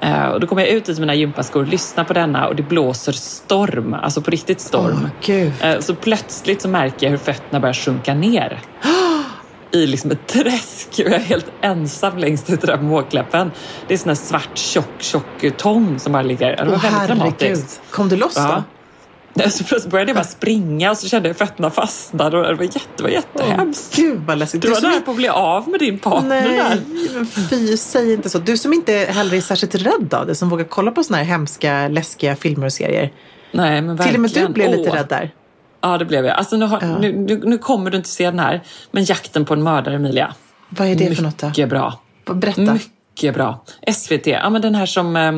Eh, 0.00 0.24
och 0.28 0.40
då 0.40 0.46
kommer 0.46 0.62
jag 0.62 0.70
ut 0.70 0.88
i 0.88 1.00
mina 1.00 1.14
gympaskor, 1.14 1.66
lyssnar 1.66 2.04
på 2.04 2.12
denna 2.12 2.48
och 2.48 2.56
det 2.56 2.62
blåser 2.62 3.12
storm. 3.12 3.94
Alltså 3.94 4.22
på 4.22 4.30
riktigt 4.30 4.60
storm. 4.60 5.08
Eh, 5.60 5.80
Så 5.80 5.94
plötsligt 5.94 6.62
så 6.62 6.68
märker 6.68 7.06
jag 7.06 7.10
hur 7.10 7.18
fötterna 7.18 7.60
börjar 7.60 7.74
sjunka 7.74 8.14
ner. 8.14 8.60
I 9.72 9.86
liksom 9.86 10.10
ett 10.10 10.26
träsk 10.26 10.88
och 10.92 10.98
jag 10.98 11.12
är 11.12 11.18
helt 11.18 11.46
ensam 11.60 12.18
längst 12.18 12.50
ut 12.50 12.64
i 12.64 12.66
den 12.66 12.76
där 12.80 12.86
måkläppen. 12.88 13.50
Det 13.88 13.94
är 13.94 13.98
sån 13.98 14.08
här 14.08 14.14
svart 14.14 14.58
tjock, 14.58 14.84
tjock 14.98 15.56
tång 15.56 15.98
som 15.98 16.12
bara 16.12 16.22
ligger. 16.22 16.56
Det 16.56 16.64
var 16.64 16.72
Åh, 16.72 16.82
väldigt 16.82 16.90
herregud. 17.00 17.16
dramatiskt. 17.16 17.80
Kom 17.90 18.08
du 18.08 18.16
loss 18.16 18.34
då? 18.34 18.62
Ja. 19.34 19.50
Så 19.50 19.64
plötsligt 19.64 19.90
började 19.92 20.10
jag 20.10 20.16
bara 20.16 20.24
springa 20.24 20.90
och 20.90 20.96
så 20.96 21.08
kände 21.08 21.28
jag 21.28 21.36
fötterna 21.36 21.70
fastnade 21.70 22.36
och 22.38 22.44
det 22.46 22.54
var, 22.54 22.64
jätte, 22.64 22.80
det 22.96 23.02
var 23.02 23.10
jättehemskt. 23.10 23.96
Gud 23.96 24.20
vad 24.26 24.38
läskigt. 24.38 24.62
Du 24.62 24.68
var 24.68 24.76
som 24.76 24.90
nära 24.90 25.00
på 25.00 25.10
att 25.10 25.16
bli 25.16 25.28
av 25.28 25.68
med 25.68 25.80
din 25.80 25.98
partner 25.98 26.42
Nej, 26.48 26.56
där. 26.56 26.80
men 27.14 27.26
fy, 27.26 27.76
säg 27.76 28.12
inte 28.12 28.30
så. 28.30 28.38
Du 28.38 28.56
som 28.56 28.72
inte 28.72 28.92
heller 28.92 29.36
är 29.36 29.40
särskilt 29.40 29.74
rädd 29.74 30.14
av 30.14 30.26
det, 30.26 30.34
som 30.34 30.48
vågar 30.48 30.64
kolla 30.64 30.90
på 30.90 31.04
såna 31.04 31.18
här 31.18 31.24
hemska, 31.24 31.88
läskiga 31.88 32.36
filmer 32.36 32.66
och 32.66 32.72
serier. 32.72 33.12
Nej, 33.52 33.82
men 33.82 33.98
Till 33.98 34.14
och 34.14 34.20
med 34.20 34.30
du 34.30 34.40
verkligen. 34.40 34.52
blev 34.52 34.70
lite 34.78 34.90
Åh. 34.90 34.96
rädd 34.96 35.06
där. 35.08 35.30
Ja, 35.80 35.98
det 35.98 36.04
blev 36.04 36.24
jag. 36.26 36.36
Alltså, 36.36 36.56
nu, 36.56 36.66
har, 36.66 36.98
nu, 37.00 37.12
nu, 37.12 37.40
nu 37.44 37.58
kommer 37.58 37.90
du 37.90 37.96
inte 37.96 38.08
se 38.08 38.24
den 38.24 38.38
här, 38.38 38.62
men 38.90 39.04
Jakten 39.04 39.44
på 39.44 39.54
en 39.54 39.62
mördare, 39.62 39.94
Emilia. 39.94 40.34
Vad 40.68 40.88
är 40.88 40.94
det 40.94 41.14
för 41.14 41.22
något 41.22 41.38
då? 41.38 41.46
Mycket 41.46 41.68
bra. 41.68 42.00
Berätta. 42.34 42.60
Mycket 42.60 43.34
bra. 43.34 43.64
SVT, 43.94 44.26
ja 44.26 44.50
men 44.50 44.62
den 44.62 44.74
här 44.74 44.86
som 44.86 45.16
eh, 45.16 45.32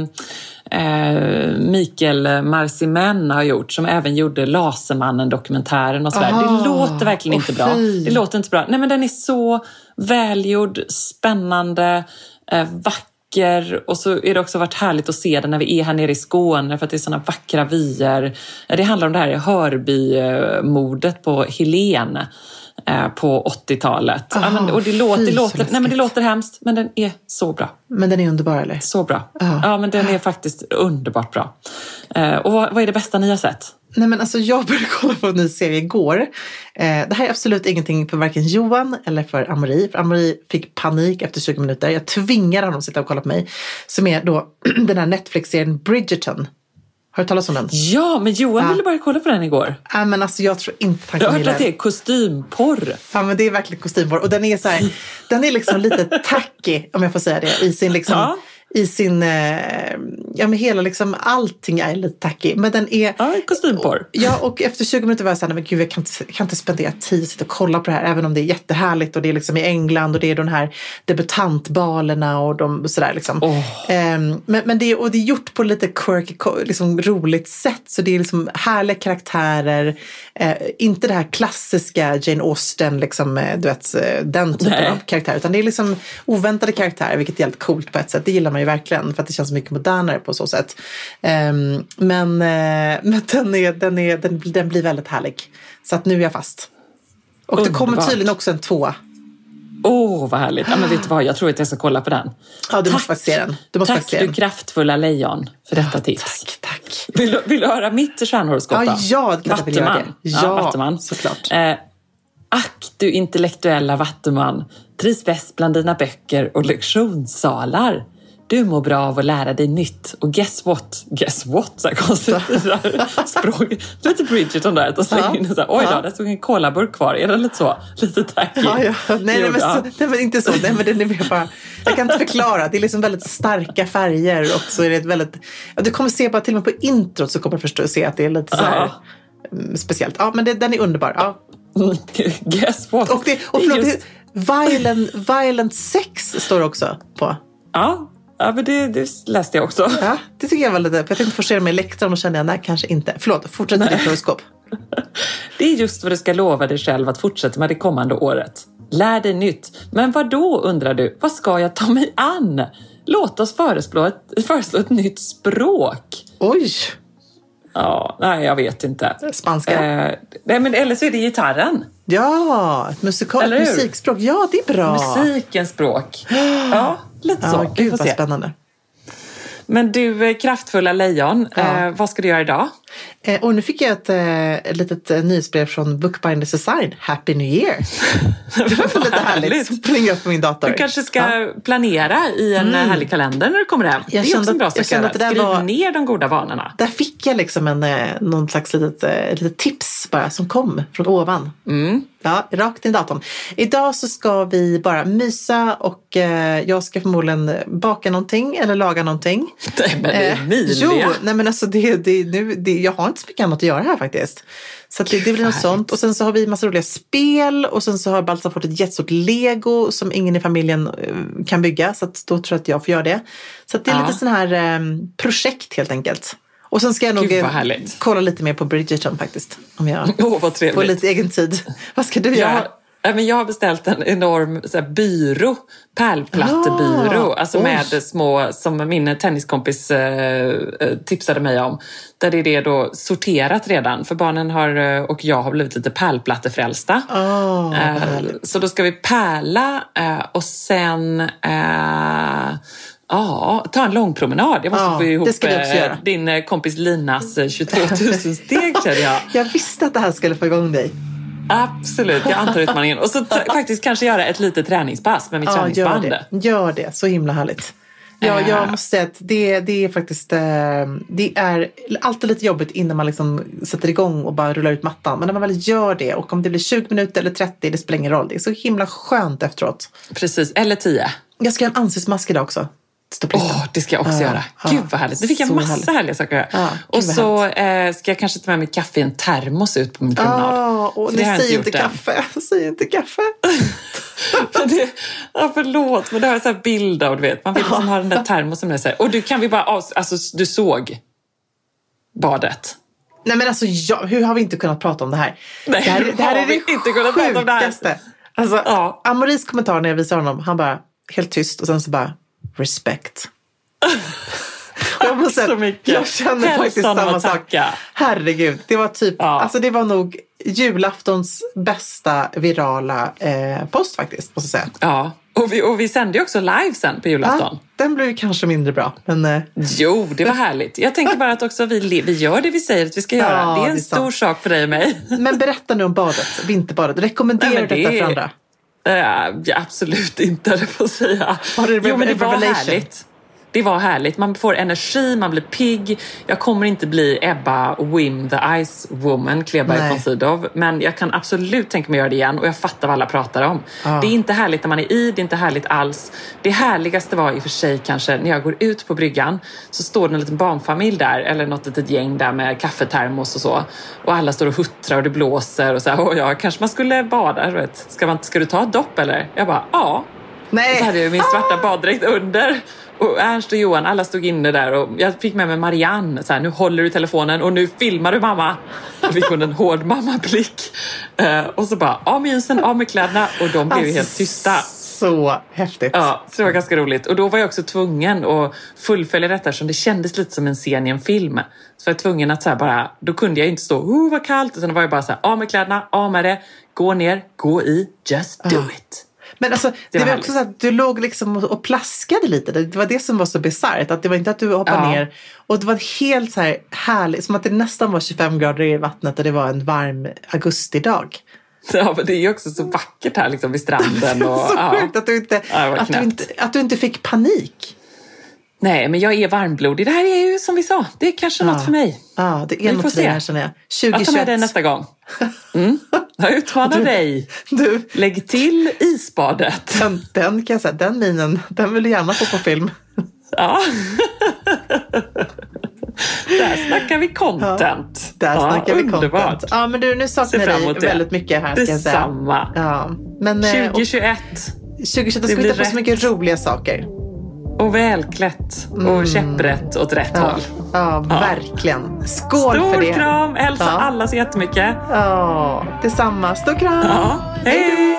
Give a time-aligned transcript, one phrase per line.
[0.70, 6.30] eh, Mikael Marcimen har gjort, som även gjorde Lasermannen-dokumentären och sådär.
[6.32, 7.74] Ah, det låter verkligen åh, inte bra.
[7.74, 8.04] fy.
[8.04, 8.64] Det låter inte bra.
[8.68, 9.64] Nej men den är så
[9.96, 12.04] välgjord, spännande,
[12.52, 15.84] eh, vacker och så är det också varit härligt att se den när vi är
[15.84, 18.36] här nere i Skåne för att det är sådana vackra vyer.
[18.68, 22.18] Det handlar om det här Hörby-mordet på Helen
[22.87, 24.24] eh, på 80-talet.
[24.35, 27.11] Ja, men, och det låter, det, låter, nej, men det låter hemskt, men den är
[27.26, 27.70] så bra.
[27.89, 28.78] Men den är underbar eller?
[28.78, 29.30] Så bra.
[29.41, 29.61] Ja.
[29.62, 31.57] Ja, men den är faktiskt underbart bra.
[32.14, 33.74] Eh, och vad, vad är det bästa ni har sett?
[33.97, 36.20] Nej men alltså jag började kolla på en ny serie igår.
[36.74, 39.89] Eh, det här är absolut ingenting för varken Johan eller för Amori.
[39.93, 41.91] För Amori fick panik efter 20 minuter.
[41.91, 43.49] Jag tvingade honom att sitta och kolla på mig.
[43.87, 44.47] Som är då
[44.87, 46.47] den här Netflix-serien Bridgerton.
[47.14, 47.68] Har du talat om den?
[47.72, 48.70] Ja, men Johan Ja.
[48.70, 49.74] ville börja kolla på den igår.
[49.94, 51.72] Nej men alltså jag tror inte han Jag har hört gilla att det den.
[51.74, 52.96] är kostymporr.
[53.12, 54.18] Ja men det är verkligen kostymporr.
[54.18, 54.92] Och den är så här,
[55.28, 57.62] den är liksom lite tacky om jag får säga det.
[57.62, 58.36] I sin liksom, Ja.
[58.74, 59.92] I sin, eh,
[60.34, 62.54] ja men hela liksom allting är lite tacky.
[62.56, 64.06] Men den är, Ja, kostymporr.
[64.12, 66.44] Ja, och efter 20 minuter var jag så här, men gud jag kan inte, kan
[66.44, 69.22] inte spendera tid och och kolla på det här, även om det är jättehärligt och
[69.22, 73.38] det är liksom i England och det är de här debutantbalerna och de sådär liksom.
[73.42, 73.90] Åh.
[73.90, 77.82] Ehm, men, men det, är- och det är gjort på lite quirky, liksom roligt sätt,
[77.86, 79.96] så det är liksom härliga karaktärer,
[80.34, 83.94] eh, inte det här klassiska Jane Austen, liksom, eh, du vet,
[84.24, 84.88] den typen Nej.
[84.90, 88.24] av karaktär, utan det är liksom oväntade karaktärer, vilket är helt coolt på ett sätt.
[88.24, 90.76] Det gillar man ju verkligen, för att det känns mycket modernare på så sätt.
[91.22, 95.42] Ehm, men eh, men den, är, den, är, den, den blir väldigt härlig.
[95.84, 96.68] Så att nu är jag fast.
[97.46, 98.10] Och det kommer Underbart.
[98.10, 98.94] tydligen också en tvåa.
[99.84, 100.66] Åh, vad härligt.
[100.70, 101.24] Ja, men vet du vad?
[101.24, 102.30] Jag tror att jag ska kolla på den.
[102.72, 103.56] Ja, du måste faktiskt se den.
[103.70, 104.34] Du måste Tack se du den.
[104.34, 106.44] kraftfulla lejon för detta tips.
[106.44, 107.06] Tack, tack.
[107.14, 110.04] Vill du, vill du höra mitt stjärnhoroskop Ja, ja, det klart jag det.
[110.22, 110.98] Ja, Vattuman.
[110.98, 111.48] såklart.
[111.50, 111.74] Eh,
[112.48, 114.64] ack du intellektuella vattuman,
[115.00, 118.04] trivs bäst bland dina böcker och lektionssalar.
[118.53, 121.05] Du mår bra av att lära dig nytt och guess what?
[121.11, 121.72] Guess what?
[121.76, 122.36] Så här konstigt
[123.28, 123.72] språk.
[124.03, 124.98] Lite Bridgerton där.
[124.98, 125.36] Och slänger Ja.
[125.36, 126.00] in så här, Oj då, Ja.
[126.03, 127.14] där stod en colaburk kvar.
[127.14, 127.76] Är den lite så?
[127.96, 128.61] Lite tacky?
[128.64, 128.94] Ja, ja.
[129.09, 129.66] Nej, nej, men, så,
[129.98, 130.50] nej, men inte så.
[130.62, 131.48] Nej, men den är mer bara,
[131.84, 132.68] jag kan inte förklara.
[132.68, 135.36] Det är liksom väldigt starka färger och så är det ett väldigt...
[135.76, 138.05] Ja, du kommer se bara till och med på introt så kommer du förstå se
[138.05, 139.03] att det är lite så här Ja.
[139.59, 140.14] mm, speciellt.
[140.18, 141.12] Ja, men det, den är underbar.
[141.16, 141.38] Ja.
[142.40, 143.11] Guess what?
[143.11, 147.36] Och, det, och förlåt, Just- violent, violent sex står det också på.
[147.72, 148.09] Ja,
[148.47, 149.90] ja men det, det läste jag också.
[150.01, 152.38] Ja, det tycker jag var lite, för jag tänkte forcera mig i läktaren och kände
[152.38, 153.14] jag, nej kanske inte.
[153.18, 154.43] Förlåt, fortsätt med ditt horoskop.
[155.59, 158.61] Det är just vad du ska lova dig själv att fortsätta med det kommande året.
[158.90, 159.72] Lär dig nytt.
[159.93, 161.18] Men vad då undrar du?
[161.20, 162.62] Vad ska jag ta mig an?
[163.07, 166.24] Låt oss föreslå ett, föreslå ett nytt språk.
[166.38, 166.70] Oj,
[167.74, 169.16] Ja, nej, jag vet inte.
[169.32, 169.84] spanska.
[169.84, 170.14] Eh,
[170.45, 171.84] nej, men eller så är det gitarren.
[172.05, 174.16] Ja, ett musikal, musikspråk.
[174.20, 174.93] Ja, det är bra.
[175.16, 176.26] Musikens språk.
[176.70, 177.56] Ja, lite så.
[177.56, 178.14] Ja, Vi gud får vad se.
[178.14, 178.50] spännande.
[179.66, 181.86] Men du, eh, kraftfulla lejon, Ja.
[181.86, 182.68] eh, vad ska du göra idag?
[183.22, 186.95] Eh, och nu fick jag ett, eh, ett litet eh, nyhetsbrev från Bookbinders Design.
[186.99, 187.76] Happy New Year!
[188.68, 189.66] Det var lite härligt.
[189.66, 190.68] som plingar upp på min dator.
[190.68, 192.90] Du kanske ska planera i en mm.
[192.90, 194.03] härlig kalender när du kommer hem.
[194.09, 195.11] Jag det är också en bra sak att göra.
[195.12, 195.62] Skriv var...
[195.62, 196.72] ner de goda vanorna.
[196.78, 197.86] Där fick jag liksom en,
[198.20, 201.51] någon slags litet, litet tips bara som kom från ovan.
[201.66, 202.05] Mm.
[202.22, 203.20] Ja, rakt in i datorn.
[203.57, 209.03] Idag så ska vi bara mysa och eh, jag ska förmodligen baka någonting eller laga
[209.03, 209.51] någonting.
[209.78, 210.88] Nej men Emilia!
[210.88, 213.59] Eh, jo, nej men alltså det, det, nu, det, jag har inte så mycket annat
[213.59, 214.45] att göra här faktiskt.
[214.89, 215.93] Så det, det blir något sånt.
[215.93, 218.80] Och sen så har vi massa roliga spel och sen så har Baltzar fått ett
[218.80, 221.95] jättestort lego som ingen i familjen eh, kan bygga.
[221.95, 223.20] Så att då tror jag att jag får göra det.
[223.66, 224.07] Så det är ja.
[224.07, 224.80] lite sån här eh,
[225.16, 226.37] projekt helt enkelt.
[226.62, 227.47] Och sen ska jag nog eh,
[227.99, 229.59] kolla lite mer på Bridgerton faktiskt.
[229.76, 231.62] Om jag oh, får lite egen tid.
[231.95, 232.68] Vad ska du göra?
[233.03, 235.57] Men jag har beställt en enorm så här, byrå,
[235.96, 240.48] pärlplattebyrå, ah, alltså med små, som min tenniskompis eh,
[240.80, 241.78] eh, tipsade mig om.
[242.18, 245.76] Där det är det då sorterat redan, för barnen har, eh, och jag har blivit
[245.76, 247.03] lite pärlplattefrälsta.
[247.11, 252.57] Oh, eh, så då ska vi pärla eh, och sen eh,
[253.09, 254.61] Ja, ta en lång promenad.
[254.64, 255.28] Jag måste ja, få ihop
[256.05, 259.20] din kompis Linas 22 000 steg känner jag.
[259.32, 261.11] Jag visste att det här skulle få igång dig.
[261.53, 262.98] Absolut, jag antar utmaningen.
[262.98, 266.05] Och så faktiskt kanske göra ett litet träningspass med mitt ja, träningsband.
[266.05, 266.48] Gör det.
[266.48, 267.74] gör det, så himla härligt.
[268.26, 270.40] Ja, jag måste säga att det, det är faktiskt, eh,
[271.09, 275.18] det är alltid lite jobbigt innan man liksom sätter igång och bara rullar ut mattan.
[275.18, 277.78] Men när man väl gör det och om det blir 20 minuter eller 30, det
[277.78, 278.28] spelar ingen roll.
[278.28, 279.88] Det är så himla skönt efteråt.
[280.14, 281.11] Precis, eller 10.
[281.38, 282.68] Jag ska göra en ansiktsmask idag också.
[283.32, 284.44] Oh, det ska jag också ja, göra.
[284.70, 285.20] Gud vad härligt.
[285.20, 285.88] Nu fick jag massa härligt.
[285.88, 286.68] härliga saker att göra.
[286.72, 289.98] Ja, och så eh, ska jag kanske ta med mitt kaffe i en termos ut
[289.98, 290.54] på min promenad.
[290.54, 292.24] Oh, och nej, säg inte kaffe.
[292.48, 293.22] Säg inte kaffe.
[294.66, 294.88] det,
[295.32, 297.16] ja, förlåt, men det har jag så bild av.
[297.16, 297.44] Du vet.
[297.44, 298.94] Man vill liksom ha den där termosen med sig.
[298.94, 300.98] Och du kan vi bara alltså, du såg
[302.20, 302.76] badet.
[303.24, 305.38] Nej men alltså, jag, hur har vi inte kunnat prata om det här?
[305.66, 307.72] Nej, det här, det här är det inte kunnat prata om det här.
[308.34, 309.00] Alltså, ja.
[309.04, 310.78] Amoris kommentar när jag visar honom, han bara
[311.14, 312.12] helt tyst och sen så bara
[312.57, 313.28] respect.
[315.00, 315.94] jag, måste, så mycket.
[315.94, 317.55] jag känner Hälsan faktiskt samma sak.
[317.94, 319.40] Herregud, det var typ, ja.
[319.40, 324.74] alltså det var nog julaftons bästa virala eh, post faktiskt, måste jag säga.
[324.80, 327.40] Ja, och vi, och vi sände ju också live sen på julafton.
[327.40, 328.92] Ja, den blev kanske mindre bra.
[329.05, 329.42] Men, eh.
[329.55, 330.78] Jo, det var härligt.
[330.78, 333.40] Jag tänker bara att också vi, vi gör det vi säger att vi ska göra.
[333.40, 334.14] Ja, det är en det är stor sant.
[334.14, 335.00] sak för dig och mig.
[335.18, 336.98] Men berätta nu om badet, vinterbadet.
[336.98, 338.30] Rekommenderar du detta för andra?
[338.89, 338.95] Uh,
[339.45, 341.39] ja, absolut inte, det får säga.
[341.57, 343.07] Var det jo, men det var härligt.
[343.53, 344.18] Det var härligt.
[344.18, 346.00] Man får energi, man blir pigg.
[346.26, 350.48] Jag kommer inte bli Ebba Wim the Ice Woman, Kleberg von Sydow.
[350.53, 353.07] Men jag kan absolut tänka mig att göra det igen och jag fattar vad alla
[353.07, 353.62] pratar om.
[353.84, 354.00] Ah.
[354.00, 356.12] Det är inte härligt när man är i, det är inte härligt alls.
[356.42, 359.40] Det härligaste var i och för sig kanske när jag går ut på bryggan
[359.70, 363.40] så står det en liten barnfamilj där eller något litet gäng där med kaffetermos och
[363.40, 363.64] så.
[364.05, 366.68] Och alla står och huttrar och det blåser och så här, och ja, kanske man
[366.68, 367.50] skulle bada.
[367.50, 367.86] Vet.
[367.88, 369.28] Ska, man, ska du ta ett dopp eller?
[369.34, 370.05] Jag bara, ja.
[370.50, 370.72] Nej.
[370.72, 372.61] Och så hade jag min svarta baddräkt under.
[372.99, 376.22] Och Ernst och Johan, alla stod inne där och jag fick med mig Marianne.
[376.22, 378.57] Så här, nu håller du telefonen och nu filmar du mamma.
[379.01, 380.62] Då fick hon en hård mammablick.
[381.22, 383.28] Uh, och så bara, av med jeansen, av med kläderna.
[383.40, 384.57] Och de blev alltså, helt tysta.
[385.03, 385.90] Så häftigt.
[385.93, 387.07] Ja, så det var ganska roligt.
[387.07, 390.55] Och då var jag också tvungen att fullfölja detta eftersom det kändes lite som en
[390.55, 391.40] scen i en film.
[391.76, 394.24] Så jag var tvungen att så här bara, då kunde jag inte stå, oh vad
[394.26, 394.57] kallt.
[394.57, 396.38] Utan då var jag bara så här, av med kläderna, av med det,
[396.74, 399.07] gå ner, gå i, just do it.
[399.43, 402.53] Men alltså, det, det var, var också så att du låg liksom och plaskade lite.
[402.53, 403.90] Det var det som var så bisarrt.
[403.90, 404.90] Att det var inte att du hoppade ja.
[404.90, 405.14] ner.
[405.47, 407.24] Och det var helt så här härligt.
[407.24, 411.16] Som att det nästan var 25 grader i vattnet och det var en varm augustidag.
[411.72, 414.22] Ja, men det är ju också så vackert här liksom vid stranden.
[414.28, 414.76] Och, så ja.
[414.80, 417.76] sjukt att du, inte, att, du inte, att du inte fick panik.
[418.62, 419.86] Nej, men jag är varmblodig.
[419.86, 421.52] Det här är ju som vi sa, det är kanske ja.
[421.52, 422.00] något för mig.
[422.16, 423.50] Ja, det är något för dig här känner jag.
[423.50, 423.98] 2021.
[423.98, 424.86] Jag tar med det nästa gång.
[425.54, 425.78] Mm.
[426.16, 427.28] Jag utmanar du, dig.
[427.50, 427.88] Du.
[427.92, 429.74] Lägg till isbadet.
[429.78, 432.70] Den, den kan jag säga, den minen, den vill du gärna få på film.
[433.36, 433.60] Ja.
[436.28, 437.60] Där snackar vi content.
[437.60, 439.30] Ja, där ja, snackar vi underbart.
[439.30, 439.50] content.
[439.50, 441.56] Ja, men du, nu saknar jag dig väldigt mycket här.
[441.56, 442.52] Ska Detsamma.
[442.54, 442.90] Ja,
[443.20, 444.18] men, 2021.
[444.76, 447.01] 2021 ska vi hitta på så mycket roliga saker.
[447.59, 449.07] Och välklätt och mm.
[449.07, 450.20] käpprätt åt rätt ja.
[450.20, 450.40] håll.
[450.72, 452.09] Ja, verkligen.
[452.09, 452.86] Skål Stor för det.
[452.86, 453.34] Stor kram.
[453.34, 453.70] Hälsa ja.
[453.70, 454.76] alla så jättemycket.
[454.90, 456.34] Ja, detsamma.
[456.34, 456.84] Stor kram.
[456.88, 457.18] Ja.
[457.44, 457.98] Hej.